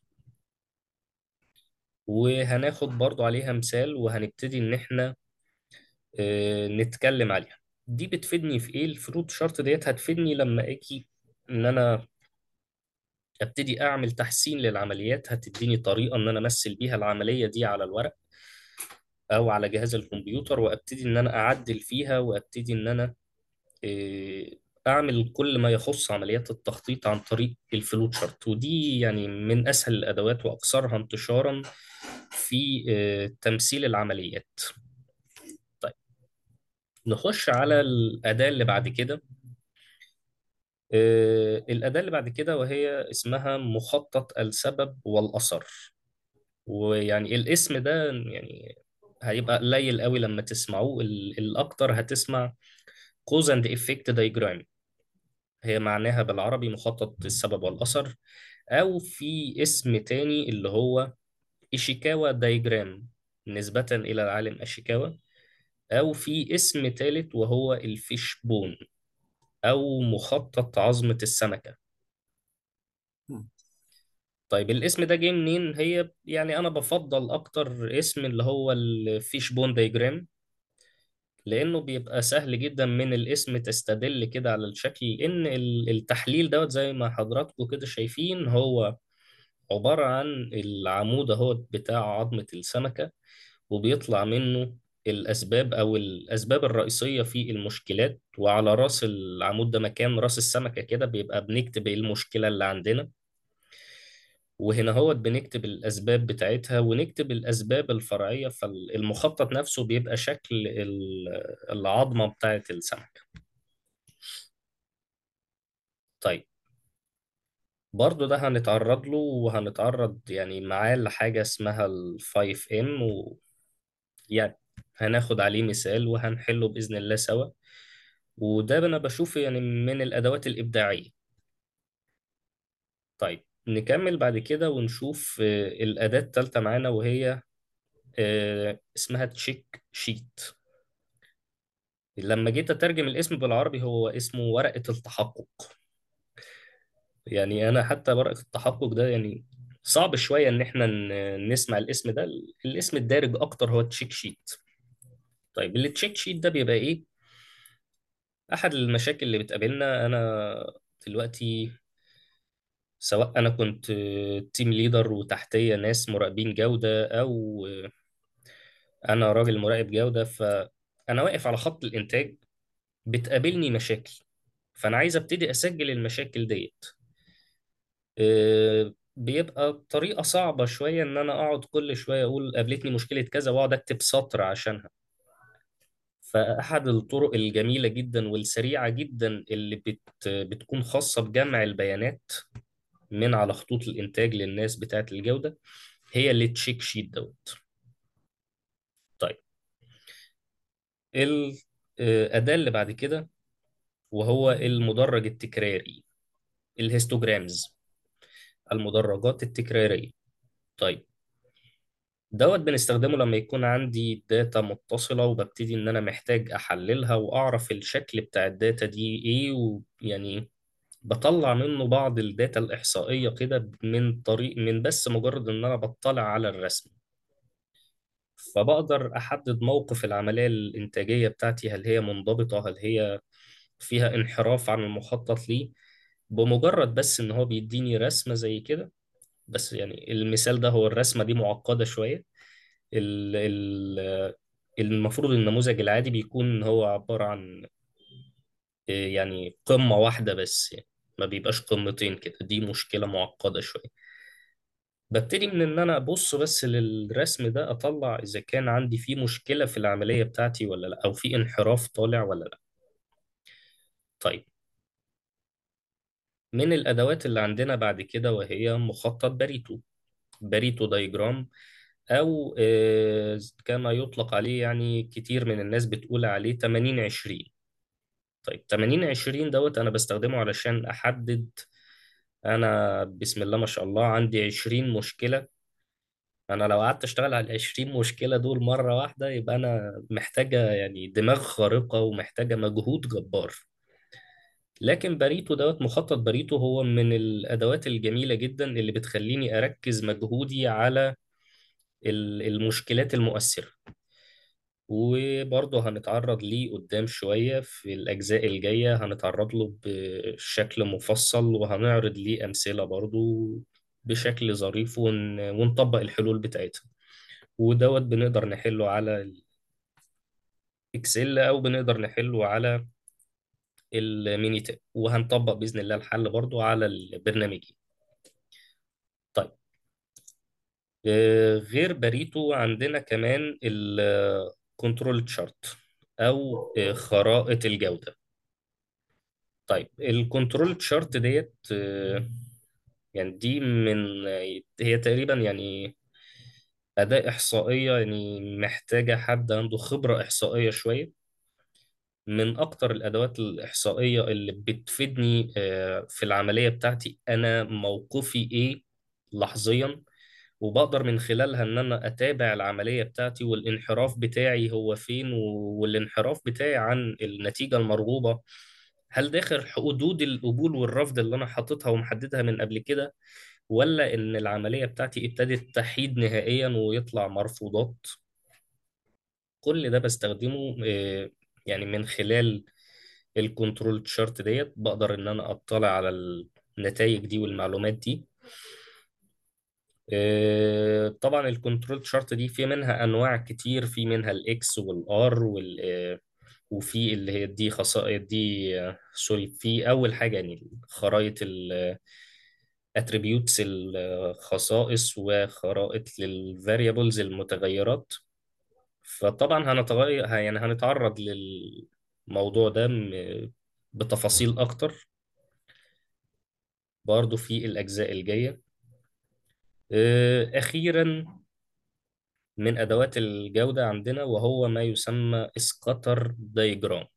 وهناخد 2.07 2.89
برضو 2.97 3.23
عليها 3.23 3.53
مثال 3.53 3.95
وهنبتدي 3.95 4.57
إن 4.57 4.73
إحنا 4.73 5.15
آه، 6.19 6.67
نتكلم 6.67 7.31
عليها. 7.31 7.57
دي 7.87 8.07
بتفيدني 8.07 8.59
في 8.59 8.75
إيه؟ 8.75 8.85
ال 8.85 9.31
flowchart 9.31 9.61
ديت 9.61 9.87
هتفيدني 9.87 10.35
لما 10.35 10.63
آجي 10.69 11.07
إن 11.49 11.65
أنا 11.65 12.07
أبتدي 13.41 13.81
أعمل 13.81 14.11
تحسين 14.11 14.57
للعمليات. 14.57 15.31
هتديني 15.33 15.77
طريقة 15.77 16.15
إن 16.15 16.27
أنا 16.27 16.39
أمثل 16.39 16.75
بيها 16.75 16.95
العملية 16.95 17.47
دي 17.47 17.65
على 17.65 17.83
الورق 17.83 18.13
أو 19.31 19.49
على 19.49 19.69
جهاز 19.69 19.95
الكمبيوتر 19.95 20.59
وأبتدي 20.59 21.03
إن 21.03 21.17
أنا 21.17 21.35
أعدل 21.35 21.79
فيها 21.79 22.19
وأبتدي 22.19 22.73
إن 22.73 22.87
أنا 22.87 23.13
آه، 23.83 24.49
أعمل 24.87 25.29
كل 25.33 25.57
ما 25.59 25.69
يخص 25.71 26.11
عمليات 26.11 26.51
التخطيط 26.51 27.07
عن 27.07 27.19
طريق 27.19 27.55
الفلوت 27.73 28.15
شارت 28.15 28.47
ودي 28.47 28.99
يعني 28.99 29.27
من 29.27 29.67
أسهل 29.67 29.93
الأدوات 29.95 30.45
وأكثرها 30.45 30.95
انتشارا 30.95 31.61
في 32.31 32.85
آه، 32.89 33.31
تمثيل 33.41 33.85
العمليات. 33.85 34.59
طيب 35.79 35.93
نخش 37.07 37.49
على 37.49 37.81
الأداة 37.81 38.49
اللي 38.49 38.63
بعد 38.65 38.87
كده. 38.87 39.21
آه، 40.93 41.65
الأداة 41.69 41.99
اللي 41.99 42.11
بعد 42.11 42.29
كده 42.29 42.57
وهي 42.57 43.09
اسمها 43.11 43.57
مخطط 43.57 44.37
السبب 44.39 44.99
والأثر. 45.05 45.65
ويعني 46.65 47.35
الاسم 47.35 47.77
ده 47.77 48.05
يعني 48.11 48.75
هيبقى 49.23 49.57
قليل 49.57 50.01
قوي 50.01 50.19
لما 50.19 50.41
تسمعوه 50.41 51.01
ال- 51.03 51.37
الأكتر 51.39 51.99
هتسمع 51.99 52.53
cause 53.31 53.45
and 53.47 53.65
effect 53.67 54.13
diagram. 54.15 54.63
هي 55.63 55.79
معناها 55.79 56.23
بالعربي 56.23 56.69
مخطط 56.69 57.25
السبب 57.25 57.63
والأثر 57.63 58.15
أو 58.69 58.99
في 58.99 59.55
اسم 59.63 59.97
تاني 59.97 60.49
اللي 60.49 60.69
هو 60.69 61.13
إيشيكاوا 61.73 62.31
دايجرام 62.31 63.07
نسبة 63.47 63.85
إلى 63.91 64.23
العالم 64.23 64.61
أشيكاوا 64.61 65.09
أو 65.91 66.13
في 66.13 66.55
اسم 66.55 66.87
تالت 66.87 67.35
وهو 67.35 67.73
الفيش 67.73 68.41
بون 68.43 68.77
أو 69.65 70.01
مخطط 70.01 70.79
عظمة 70.79 71.17
السمكة. 71.23 71.75
طيب 74.49 74.69
الاسم 74.69 75.03
ده 75.03 75.15
جه 75.15 75.31
منين؟ 75.31 75.75
هي 75.75 76.09
يعني 76.25 76.57
أنا 76.59 76.69
بفضل 76.69 77.31
أكتر 77.31 77.99
اسم 77.99 78.25
اللي 78.25 78.43
هو 78.43 78.71
الفيش 78.71 79.53
بون 79.53 79.73
دايجرام. 79.73 80.27
لأنه 81.45 81.79
بيبقى 81.81 82.21
سهل 82.21 82.59
جدا 82.59 82.85
من 82.85 83.13
الاسم 83.13 83.57
تستدل 83.57 84.25
كده 84.25 84.51
على 84.51 84.67
الشكل 84.67 85.05
ان 85.21 85.47
ال- 85.47 85.89
التحليل 85.89 86.49
دوت 86.49 86.71
زي 86.71 86.93
ما 86.93 87.09
حضراتكم 87.09 87.67
كده 87.67 87.85
شايفين 87.85 88.47
هو 88.47 88.95
عبارة 89.71 90.05
عن 90.05 90.49
العمود 90.53 91.31
اهو 91.31 91.53
بتاع 91.53 92.19
عظمة 92.19 92.45
السمكة 92.53 93.11
وبيطلع 93.69 94.25
منه 94.25 94.75
الأسباب 95.07 95.73
أو 95.73 95.95
الأسباب 95.95 96.65
الرئيسية 96.65 97.21
في 97.21 97.51
المشكلات 97.51 98.21
وعلى 98.37 98.75
رأس 98.75 99.03
العمود 99.03 99.71
ده 99.71 99.79
مكان 99.79 100.19
رأس 100.19 100.37
السمكة 100.37 100.81
كده 100.81 101.05
بيبقى 101.05 101.45
بنكتب 101.45 101.87
إيه 101.87 101.93
المشكلة 101.95 102.47
اللي 102.47 102.65
عندنا. 102.65 103.09
وهنا 104.59 104.91
هو 104.91 105.13
بنكتب 105.13 105.65
الأسباب 105.65 106.27
بتاعتها 106.27 106.79
ونكتب 106.79 107.31
الأسباب 107.31 107.91
الفرعية 107.91 108.47
فالمخطط 108.47 109.51
نفسه 109.53 109.83
بيبقى 109.83 110.17
شكل 110.17 110.67
ال- 110.67 111.27
العظمة 111.71 112.27
بتاعت 112.27 112.69
السمكة 112.71 113.21
طيب. 116.21 116.45
برضو 117.93 118.25
ده 118.25 118.35
هنتعرض 118.47 119.05
له 119.07 119.17
وهنتعرض 119.17 120.19
يعني 120.29 120.61
معاه 120.61 120.95
لحاجة 120.95 121.41
اسمها 121.41 121.85
ال 121.85 122.17
5M 122.21 123.01
ويعني 124.29 124.59
هناخد 124.97 125.39
عليه 125.41 125.63
مثال 125.63 126.07
وهنحله 126.07 126.67
بإذن 126.67 126.95
الله 126.97 127.15
سوا. 127.15 127.45
وده 128.37 128.77
أنا 128.77 128.97
بشوفه 128.97 129.41
يعني 129.41 129.59
من 129.61 130.01
الأدوات 130.01 130.47
الإبداعية. 130.47 131.09
طيب. 133.17 133.43
نكمل 133.67 134.17
بعد 134.17 134.37
كده 134.37 134.69
ونشوف 134.69 135.39
آه، 135.41 135.67
الأداة 135.67 136.19
التالتة 136.19 136.59
معانا 136.59 136.89
وهي 136.89 137.41
آه، 138.19 138.79
اسمها 138.97 139.25
check 139.25 139.83
sheet 139.91 140.39
لما 142.17 142.49
جيت 142.49 142.71
أترجم 142.71 143.07
الاسم 143.07 143.35
بالعربي 143.37 143.81
هو 143.81 144.09
اسمه 144.09 144.41
ورقة 144.43 144.83
التحقق. 144.89 145.47
يعني 147.27 147.69
أنا 147.69 147.83
حتى 147.83 148.11
ورقة 148.11 148.39
التحقق 148.41 148.87
ده 148.93 149.07
يعني 149.07 149.45
صعب 149.83 150.15
شوية 150.15 150.49
إن 150.49 150.61
إحنا 150.61 150.85
ن- 150.87 151.49
نسمع 151.53 151.77
الاسم 151.77 152.11
ده. 152.11 152.23
الاسم 152.65 152.97
الدارج 152.97 153.35
أكتر 153.35 153.71
هو 153.71 153.79
ال 153.79 153.85
check 153.85 154.11
sheet 154.11 154.49
طيب 155.53 155.75
ال 155.75 155.82
check 155.82 156.17
sheet 156.17 156.37
ده 156.43 156.49
بيبقى 156.49 156.75
إيه؟ 156.75 157.03
أحد 158.53 158.73
المشاكل 158.73 159.25
اللي 159.25 159.37
بتقابلنا. 159.37 160.05
أنا 160.05 160.65
دلوقتي 161.07 161.71
سواء 163.03 163.33
أنا 163.37 163.49
كنت 163.49 163.91
تيم 164.53 164.73
ليدر 164.73 165.11
وتحتية 165.11 165.75
ناس 165.75 166.09
مراقبين 166.09 166.53
جودة 166.53 167.07
أو 167.07 167.67
أنا 169.09 169.33
راجل 169.33 169.57
مراقب 169.59 169.91
جودة 169.91 170.23
فأنا 170.23 171.21
واقف 171.23 171.47
على 171.47 171.57
خط 171.57 171.83
الإنتاج 171.83 172.35
بتقابلني 173.05 173.71
مشاكل 173.71 174.13
فأنا 174.73 174.97
عايز 174.97 175.15
أبتدي 175.15 175.51
أسجل 175.51 175.89
المشاكل 175.91 176.47
ديت. 176.47 176.85
آه، 178.17 178.93
بيبقى 179.15 179.73
بطريقة 179.73 180.21
صعبة 180.21 180.65
شوية 180.65 181.03
إن 181.03 181.17
أنا 181.17 181.33
أقعد 181.33 181.65
كل 181.65 181.95
شوية 181.95 182.23
أقول 182.23 182.51
قابلتني 182.55 182.91
مشكلة 182.91 183.21
كذا 183.21 183.51
وأقعد 183.51 183.73
أكتب 183.73 184.01
سطر 184.01 184.41
عشانها. 184.41 184.89
فأحد 186.21 186.87
الطرق 186.87 187.33
الجميلة 187.35 187.87
جدا 187.87 188.27
والسريعة 188.29 188.89
جدا 188.89 189.43
اللي 189.51 189.75
بت 189.75 190.27
بتكون 190.27 190.83
خاصة 190.83 191.21
بجمع 191.21 191.63
البيانات 191.63 192.31
من 193.13 193.33
على 193.33 193.53
خطوط 193.53 193.87
الإنتاج 193.87 194.35
للناس 194.35 194.75
بتاعة 194.75 195.05
الجودة 195.11 195.57
هي 196.13 196.31
ال 196.31 196.47
check 196.47 196.81
sheet 196.81 197.09
دوت. 197.09 197.55
طيب. 199.19 199.37
الأداة 201.15 202.55
اللي 202.55 202.71
بعد 202.71 202.91
كده 202.91 203.29
وهو 204.11 204.51
المدرج 204.51 205.25
التكراري 205.27 206.03
ال 206.79 206.87
histograms. 206.87 207.75
المدرجات 208.71 209.43
التكرارية. 209.43 210.11
طيب. 210.77 211.05
دوت 212.31 212.59
بنستخدمه 212.59 213.17
لما 213.17 213.37
يكون 213.37 213.63
عندي 213.63 214.25
data 214.29 214.61
متصلة 214.61 215.25
وببتدي 215.25 215.75
إن 215.75 215.87
أنا 215.87 215.99
محتاج 216.01 216.51
أحللها 216.51 217.15
وأعرف 217.15 217.71
الشكل 217.71 218.21
بتاع 218.21 218.45
ال 218.47 218.55
data 218.55 218.85
دي 218.85 219.21
إيه 219.25 219.51
ويعني 219.51 220.49
بطلع 221.03 221.53
منه 221.53 221.87
بعض 221.87 222.19
ال 222.19 222.27
data 222.27 222.59
الإحصائية 222.59 223.29
كده 223.29 223.71
من 223.83 224.21
طريق 224.21 224.57
من 224.57 224.81
بس 224.81 225.07
مجرد 225.07 225.49
إن 225.49 225.65
أنا 225.65 225.75
بطلع 225.75 226.21
على 226.21 226.49
الرسم. 226.49 226.89
فبقدر 228.55 229.17
أحدد 229.17 229.61
موقف 229.61 230.05
العملية 230.05 230.47
الإنتاجية 230.47 231.27
بتاعتي 231.27 231.69
هل 231.71 231.85
هي 231.87 232.01
منضبطة 232.01 232.67
هل 232.69 232.77
هي 232.77 233.19
فيها 233.79 234.15
انحراف 234.15 234.69
عن 234.69 234.79
المخطط 234.83 235.49
ليه؟ 235.49 235.71
بمجرد 236.29 236.95
بس 236.95 237.19
إن 237.19 237.31
هو 237.31 237.45
بيديني 237.45 237.97
رسمة 237.97 238.33
زي 238.35 238.59
كده. 238.59 238.91
بس 239.47 239.73
يعني 239.73 240.11
المثال 240.11 240.59
ده 240.59 240.69
هو 240.69 240.87
الرسمة 240.87 241.23
دي 241.23 241.33
معقدة 241.33 241.85
شوية. 241.85 242.25
ال 242.93 243.35
ال 243.35 244.35
المفروض 244.79 245.31
النموذج 245.31 245.79
العادي 245.81 246.09
بيكون 246.09 246.63
هو 246.63 246.85
عبارة 246.85 247.25
عن 247.25 247.65
آه، 248.89 249.07
يعني 249.07 249.57
قمة 249.65 249.97
واحدة 249.97 250.33
بس 250.33 250.73
يعني. 250.73 250.87
ما 251.19 251.25
بيبقاش 251.25 251.61
قمتين 251.61 252.15
كده 252.17 252.35
دي 252.41 252.59
مشكلة 252.59 253.07
معقدة 253.07 253.61
شوية. 253.61 254.03
ببتدي 255.11 255.47
من 255.47 255.61
إن 255.61 255.79
أنا 255.79 255.97
أبص 255.97 256.35
بس 256.35 256.65
للرسم 256.65 257.47
ده 257.47 257.71
أطلع 257.71 258.15
إذا 258.23 258.39
كان 258.39 258.67
عندي 258.69 258.97
فيه 258.97 259.15
مشكلة 259.23 259.65
في 259.65 259.77
العملية 259.77 260.23
بتاعتي 260.23 260.65
ولا 260.65 260.87
لأ 260.87 261.01
أو 261.05 261.13
في 261.13 261.35
انحراف 261.35 261.87
طالع 261.87 262.23
ولا 262.23 262.43
لأ. 262.45 262.59
طيب. 264.19 264.45
من 266.53 266.73
الأدوات 266.73 267.25
اللي 267.25 267.39
عندنا 267.41 267.75
بعد 267.75 268.01
كده 268.01 268.33
وهي 268.33 268.73
مخطط 268.77 269.31
باريتو 269.31 269.79
Pareto 270.41 270.85
diagram 270.85 271.49
أو 272.11 272.55
آه، 272.59 273.39
كما 273.65 273.91
يطلق 273.91 274.35
عليه 274.35 274.61
يعني 274.61 275.03
كتير 275.03 275.45
من 275.45 275.59
الناس 275.59 275.85
بتقول 275.85 276.25
عليه 276.25 276.57
80 276.57 276.99
20 276.99 277.52
طيب 278.43 278.63
80 278.69 279.03
20 279.03 279.49
دوت 279.51 279.77
أنا 279.77 279.89
بستخدمه 279.89 280.37
علشان 280.37 280.85
أحدد 280.85 281.49
أنا 282.45 283.03
بسم 283.03 283.41
الله 283.41 283.57
ما 283.57 283.65
شاء 283.65 283.83
الله 283.83 284.05
عندي 284.05 284.43
20 284.45 284.89
مشكلة. 284.93 285.47
أنا 286.49 286.63
لو 286.67 286.81
قعدت 286.81 287.03
أشتغل 287.03 287.33
على 287.33 287.47
ال 287.47 287.51
20 287.51 287.91
مشكلة 287.93 288.37
دول 288.37 288.63
مرة 288.63 288.95
واحدة 288.97 289.29
يبقى 289.29 289.55
أنا 289.55 290.01
محتاجة 290.09 290.71
يعني 290.71 291.07
دماغ 291.07 291.35
خارقة 291.39 291.99
ومحتاجة 291.99 292.55
مجهود 292.55 293.07
جبار. 293.07 293.53
لكن 294.81 295.17
باريتو 295.17 295.53
دوت 295.55 295.81
مخطط 295.81 296.17
باريتو 296.17 296.55
هو 296.57 296.83
من 296.83 297.13
الأدوات 297.13 297.87
الجميلة 297.87 298.35
جدا 298.35 298.65
اللي 298.65 298.91
بتخليني 298.91 299.57
أركز 299.57 300.05
مجهودي 300.05 300.67
على 300.67 301.15
ال- 302.05 302.41
المشكلات 302.41 303.13
المؤثرة. 303.13 303.67
وبرضه 304.87 305.89
هنتعرض 305.89 306.43
ليه 306.43 306.73
قدام 306.73 307.07
شوية 307.07 307.59
في 307.59 307.93
الأجزاء 307.93 308.45
الجاية 308.47 309.05
هنتعرض 309.05 309.55
له 309.55 309.73
بشكل 309.85 310.85
مفصل 310.85 311.45
وهنعرض 311.55 312.17
ليه 312.17 312.45
أمثلة 312.45 312.83
برضه 312.83 313.49
بشكل 314.03 314.55
ظريف 314.55 314.97
ون... 314.99 315.39
ونطبق 315.39 315.99
الحلول 315.99 316.39
بتاعتها. 316.39 316.83
ودوت 317.57 318.01
بنقدر 318.01 318.45
نحله 318.45 318.89
على 318.89 319.33
ال 320.95 321.03
Excel 321.03 321.39
أو 321.39 321.61
بنقدر 321.61 321.97
نحله 322.01 322.45
على 322.45 322.85
ال 323.93 324.59
Minitab. 324.59 324.79
وهنطبق 324.93 325.53
بإذن 325.53 325.79
الله 325.79 325.95
الحل 325.95 326.29
برضه 326.29 326.63
على 326.63 326.85
البرنامجين. 326.85 327.75
طيب. 329.33 329.51
آه، 331.05 331.57
غير 331.57 331.93
باريتو 331.93 332.53
عندنا 332.53 332.99
كمان 332.99 333.57
ال 333.63 333.76
control 333.76 334.62
chart 335.25 335.77
أو 336.19 336.73
آه، 336.77 336.93
خرائط 336.93 337.65
الجودة. 337.65 338.15
طيب 339.67 339.87
ال 339.99 340.09
control 340.09 340.75
chart 340.77 341.17
ديت 341.17 341.53
آه، 341.71 342.27
يعني 343.13 343.31
دي 343.31 343.59
من 343.59 343.97
هي 344.81 344.97
تقريبا 344.97 345.33
يعني 345.33 345.95
أداة 346.97 347.29
إحصائية 347.29 347.91
يعني 347.97 348.57
محتاجة 348.57 349.15
حد 349.15 349.51
عنده 349.51 349.77
خبرة 349.77 350.21
إحصائية 350.21 350.69
شوية. 350.69 351.23
من 352.27 352.57
أكتر 352.59 352.91
الأدوات 352.91 353.39
الإحصائية 353.39 354.21
اللي 354.23 354.51
بتفيدني 354.51 355.53
آه، 355.57 356.07
في 356.09 356.23
العملية 356.23 356.69
بتاعتي 356.69 357.19
أنا 357.29 357.63
موقفي 357.63 358.49
إيه 358.51 358.83
لحظيا 359.31 360.01
وبقدر 360.59 361.03
من 361.03 361.19
خلالها 361.19 361.63
إن 361.63 361.77
أنا 361.77 362.07
أتابع 362.07 362.53
العملية 362.53 363.03
بتاعتي 363.03 363.43
والانحراف 363.43 364.17
بتاعي 364.19 364.71
هو 364.71 364.95
فين 364.95 365.33
والانحراف 365.33 366.39
بتاعي 366.45 366.75
عن 366.75 367.15
النتيجة 367.21 367.77
المرغوبة. 367.77 368.39
هل 369.11 369.31
داخل 369.31 369.65
حدود 369.67 370.21
القبول 370.21 370.75
والرفض 370.75 371.19
اللي 371.19 371.35
أنا 371.35 371.45
حاططها 371.45 371.89
ومحددها 371.89 372.41
من 372.41 372.61
قبل 372.61 372.79
كده 372.79 373.13
ولا 373.69 374.13
إن 374.13 374.35
العملية 374.35 374.85
بتاعتي 374.85 375.25
ابتدت 375.25 375.75
تحيد 375.75 376.17
نهائيا 376.19 376.67
ويطلع 376.67 377.27
مرفوضات؟ 377.27 377.95
كل 379.59 379.89
ده 379.89 379.99
بستخدمه 379.99 380.77
آه، 380.85 381.29
يعني 381.65 381.85
من 381.85 382.05
خلال 382.05 382.63
ال 383.37 383.45
control 383.46 384.03
chart 384.03 384.41
ديت. 384.41 384.73
بقدر 384.75 385.13
إن 385.13 385.27
أنا 385.27 385.51
أطلع 385.51 385.87
على 385.87 386.09
النتائج 386.77 387.25
دي 387.25 387.37
والمعلومات 387.37 387.93
دي. 387.93 388.25
طبعا 391.21 391.47
ال 391.49 391.56
control 391.56 392.01
chart 392.01 392.33
دي 392.33 392.47
في 392.47 392.65
منها 392.65 393.03
أنواع 393.03 393.37
كتير 393.37 393.85
في 393.85 394.05
منها 394.05 394.31
ال 394.31 394.54
X 394.54 394.77
وال 394.77 395.21
R 395.21 395.43
وال 395.43 395.79
آه، 395.83 396.19
وفي 396.69 397.13
اللي 397.13 397.31
هي 397.31 397.45
دي 397.45 397.69
خصائص 397.69 398.21
دي 398.21 398.79
آه، 398.81 398.99
sorry 399.13 399.47
في 399.47 399.89
أول 399.89 400.13
حاجة 400.13 400.35
يعني 400.35 400.69
خرائط 400.87 401.39
ال 402.95 403.01
attributes 403.01 403.61
الخصائص 403.65 405.17
وخرائط 405.17 406.19
لل 406.19 406.38
variables 406.38 407.19
المتغيرات. 407.19 408.13
فطبعا 409.03 409.73
هنتغير 409.73 410.25
يعني 410.25 410.59
هنتعرض 410.59 411.19
للموضوع 411.19 412.69
ده 412.69 412.89
بتفاصيل 413.93 414.59
أكتر. 414.59 415.07
برضو 417.05 417.37
في 417.37 417.65
الأجزاء 417.65 418.11
الجاية. 418.11 418.49
آه، 418.49 418.72
أخيرا 420.55 421.25
من 422.57 422.77
أدوات 422.77 423.17
الجودة 423.17 423.87
عندنا 423.87 424.23
وهو 424.23 424.67
ما 424.67 424.83
يسمى 424.83 425.49
scatter 425.57 426.35
diagram. 426.37 427.07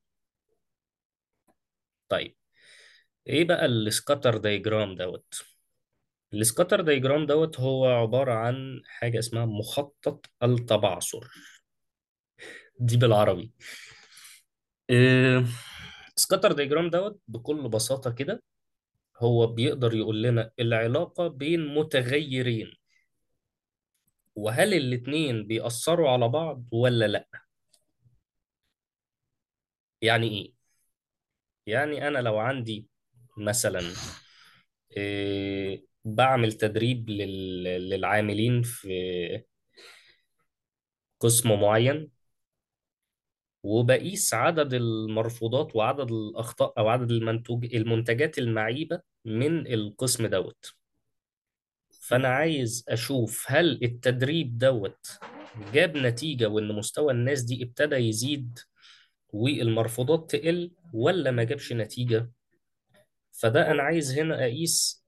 طيب 2.09 2.37
إيه 3.27 3.45
بقى 3.45 3.67
ال 3.67 3.76
scatter 3.76 4.37
diagram 4.37 4.95
دوت؟ 4.95 5.43
ال 6.35 6.41
scatter 6.41 6.81
diagram 6.81 7.27
دوت 7.27 7.61
هو 7.61 7.87
عبارة 7.87 8.33
عن 8.33 8.83
حاجة 8.87 9.19
اسمها 9.19 9.47
مخطط 9.47 10.27
التبعثر. 10.43 11.29
دي 12.81 12.97
بالعربي. 12.97 13.53
إيه 14.91 15.45
diagram 16.53 16.91
دوت 16.91 17.21
بكل 17.29 17.69
بساطة 17.69 18.11
كده 18.11 18.43
هو 19.19 19.47
بيقدر 19.47 19.95
يقول 19.95 20.23
لنا 20.23 20.51
العلاقة 20.61 21.29
بين 21.29 21.75
متغيرين. 21.75 22.73
وهل 24.37 24.75
الاتنين 24.75 25.47
بيأثروا 25.47 26.11
على 26.11 26.29
بعض 26.29 26.65
ولا 26.73 27.07
لأ؟ 27.07 27.29
يعني 30.03 30.29
إيه؟ 30.29 30.53
يعني 31.67 32.09
أنا 32.09 32.19
لو 32.19 32.39
عندي 32.39 32.89
مثلا 33.39 33.81
إيه، 34.97 35.87
بعمل 36.05 36.53
تدريب 36.53 37.11
لل- 37.11 37.89
للعاملين 37.91 38.63
في 38.63 38.89
قسم 41.21 41.61
معين 41.61 42.11
وبقيس 43.67 44.35
عدد 44.35 44.75
المرفوضات 44.75 45.77
وعدد 45.77 46.13
الأخطاء 46.13 46.73
أو 46.79 46.89
عدد 46.89 47.11
المنتوج 47.11 47.75
المنتجات 47.75 48.39
المعيبة 48.39 49.01
من 49.25 49.67
القسم 49.67 50.27
دوت. 50.27 50.75
فأنا 52.01 52.29
عايز 52.29 52.85
أشوف 52.89 53.45
هل 53.49 53.85
التدريب 53.85 54.59
دوت 54.59 55.19
جاب 55.73 55.97
نتيجة 55.97 56.47
وإن 56.49 56.69
مستوى 56.73 57.13
الناس 57.13 57.43
دي 57.43 57.63
ابتدى 57.63 57.97
يزيد 57.97 58.59
والمرفوضات 59.33 60.31
تقل 60.37 60.71
ولا 60.93 61.31
ما 61.31 61.45
جابش 61.45 61.73
نتيجة؟ 61.73 62.31
فده 63.33 63.71
أنا 63.71 63.83
عايز 63.83 64.19
هنا 64.19 64.45
أقيس 64.45 65.05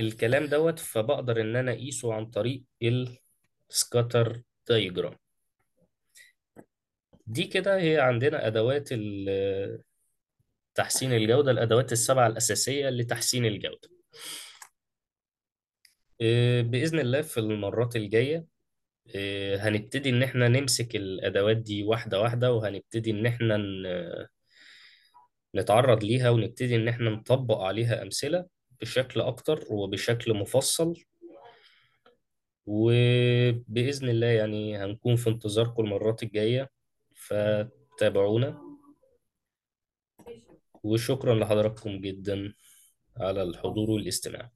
الكلام 0.00 0.44
دوت 0.46 0.78
فبقدر 0.78 1.40
إن 1.40 1.56
أنا 1.56 1.72
أقيسه 1.72 2.14
عن 2.14 2.26
طريق 2.26 2.62
السكاتر 3.70 4.42
دايجرام 4.68 5.14
دي 7.28 7.44
كده 7.44 7.76
هي 7.80 8.00
عندنا 8.00 8.46
أدوات 8.46 8.88
تحسين 10.74 11.12
الجودة 11.12 11.50
الأدوات 11.50 11.92
السبعة 11.92 12.26
الأساسية 12.26 12.88
لتحسين 12.90 13.44
الجودة. 13.46 13.88
إيه، 16.20 16.62
بإذن 16.62 16.98
الله 17.00 17.22
في 17.22 17.40
المرات 17.40 17.96
الجاية 17.96 18.44
إيه، 19.14 19.68
هنبتدي 19.68 20.10
إن 20.10 20.22
إحنا 20.22 20.48
نمسك 20.48 20.96
الأدوات 20.96 21.56
دي 21.56 21.82
واحدة 21.84 22.20
واحدة 22.20 22.52
وهنبتدي 22.52 23.10
إن 23.10 23.26
إحنا 23.26 23.56
نتعرض 25.54 26.04
ليها 26.04 26.30
ونبتدي 26.30 26.76
إن 26.76 26.88
إحنا 26.88 27.10
نطبق 27.10 27.58
عليها 27.60 28.02
أمثلة 28.02 28.46
بشكل 28.80 29.20
أكتر 29.20 29.64
وبشكل 29.70 30.34
مفصل. 30.34 30.94
وبإذن 32.66 34.08
الله 34.08 34.26
يعني 34.26 34.76
هنكون 34.78 35.16
في 35.16 35.30
انتظاركم 35.30 35.84
المرات 35.84 36.22
الجاية. 36.22 36.77
فتابعونا. 37.28 38.60
وشكرا 40.82 41.34
لحضراتكم 41.34 41.90
جدا 42.00 42.54
على 43.16 43.42
الحضور 43.42 43.90
والاستماع. 43.90 44.50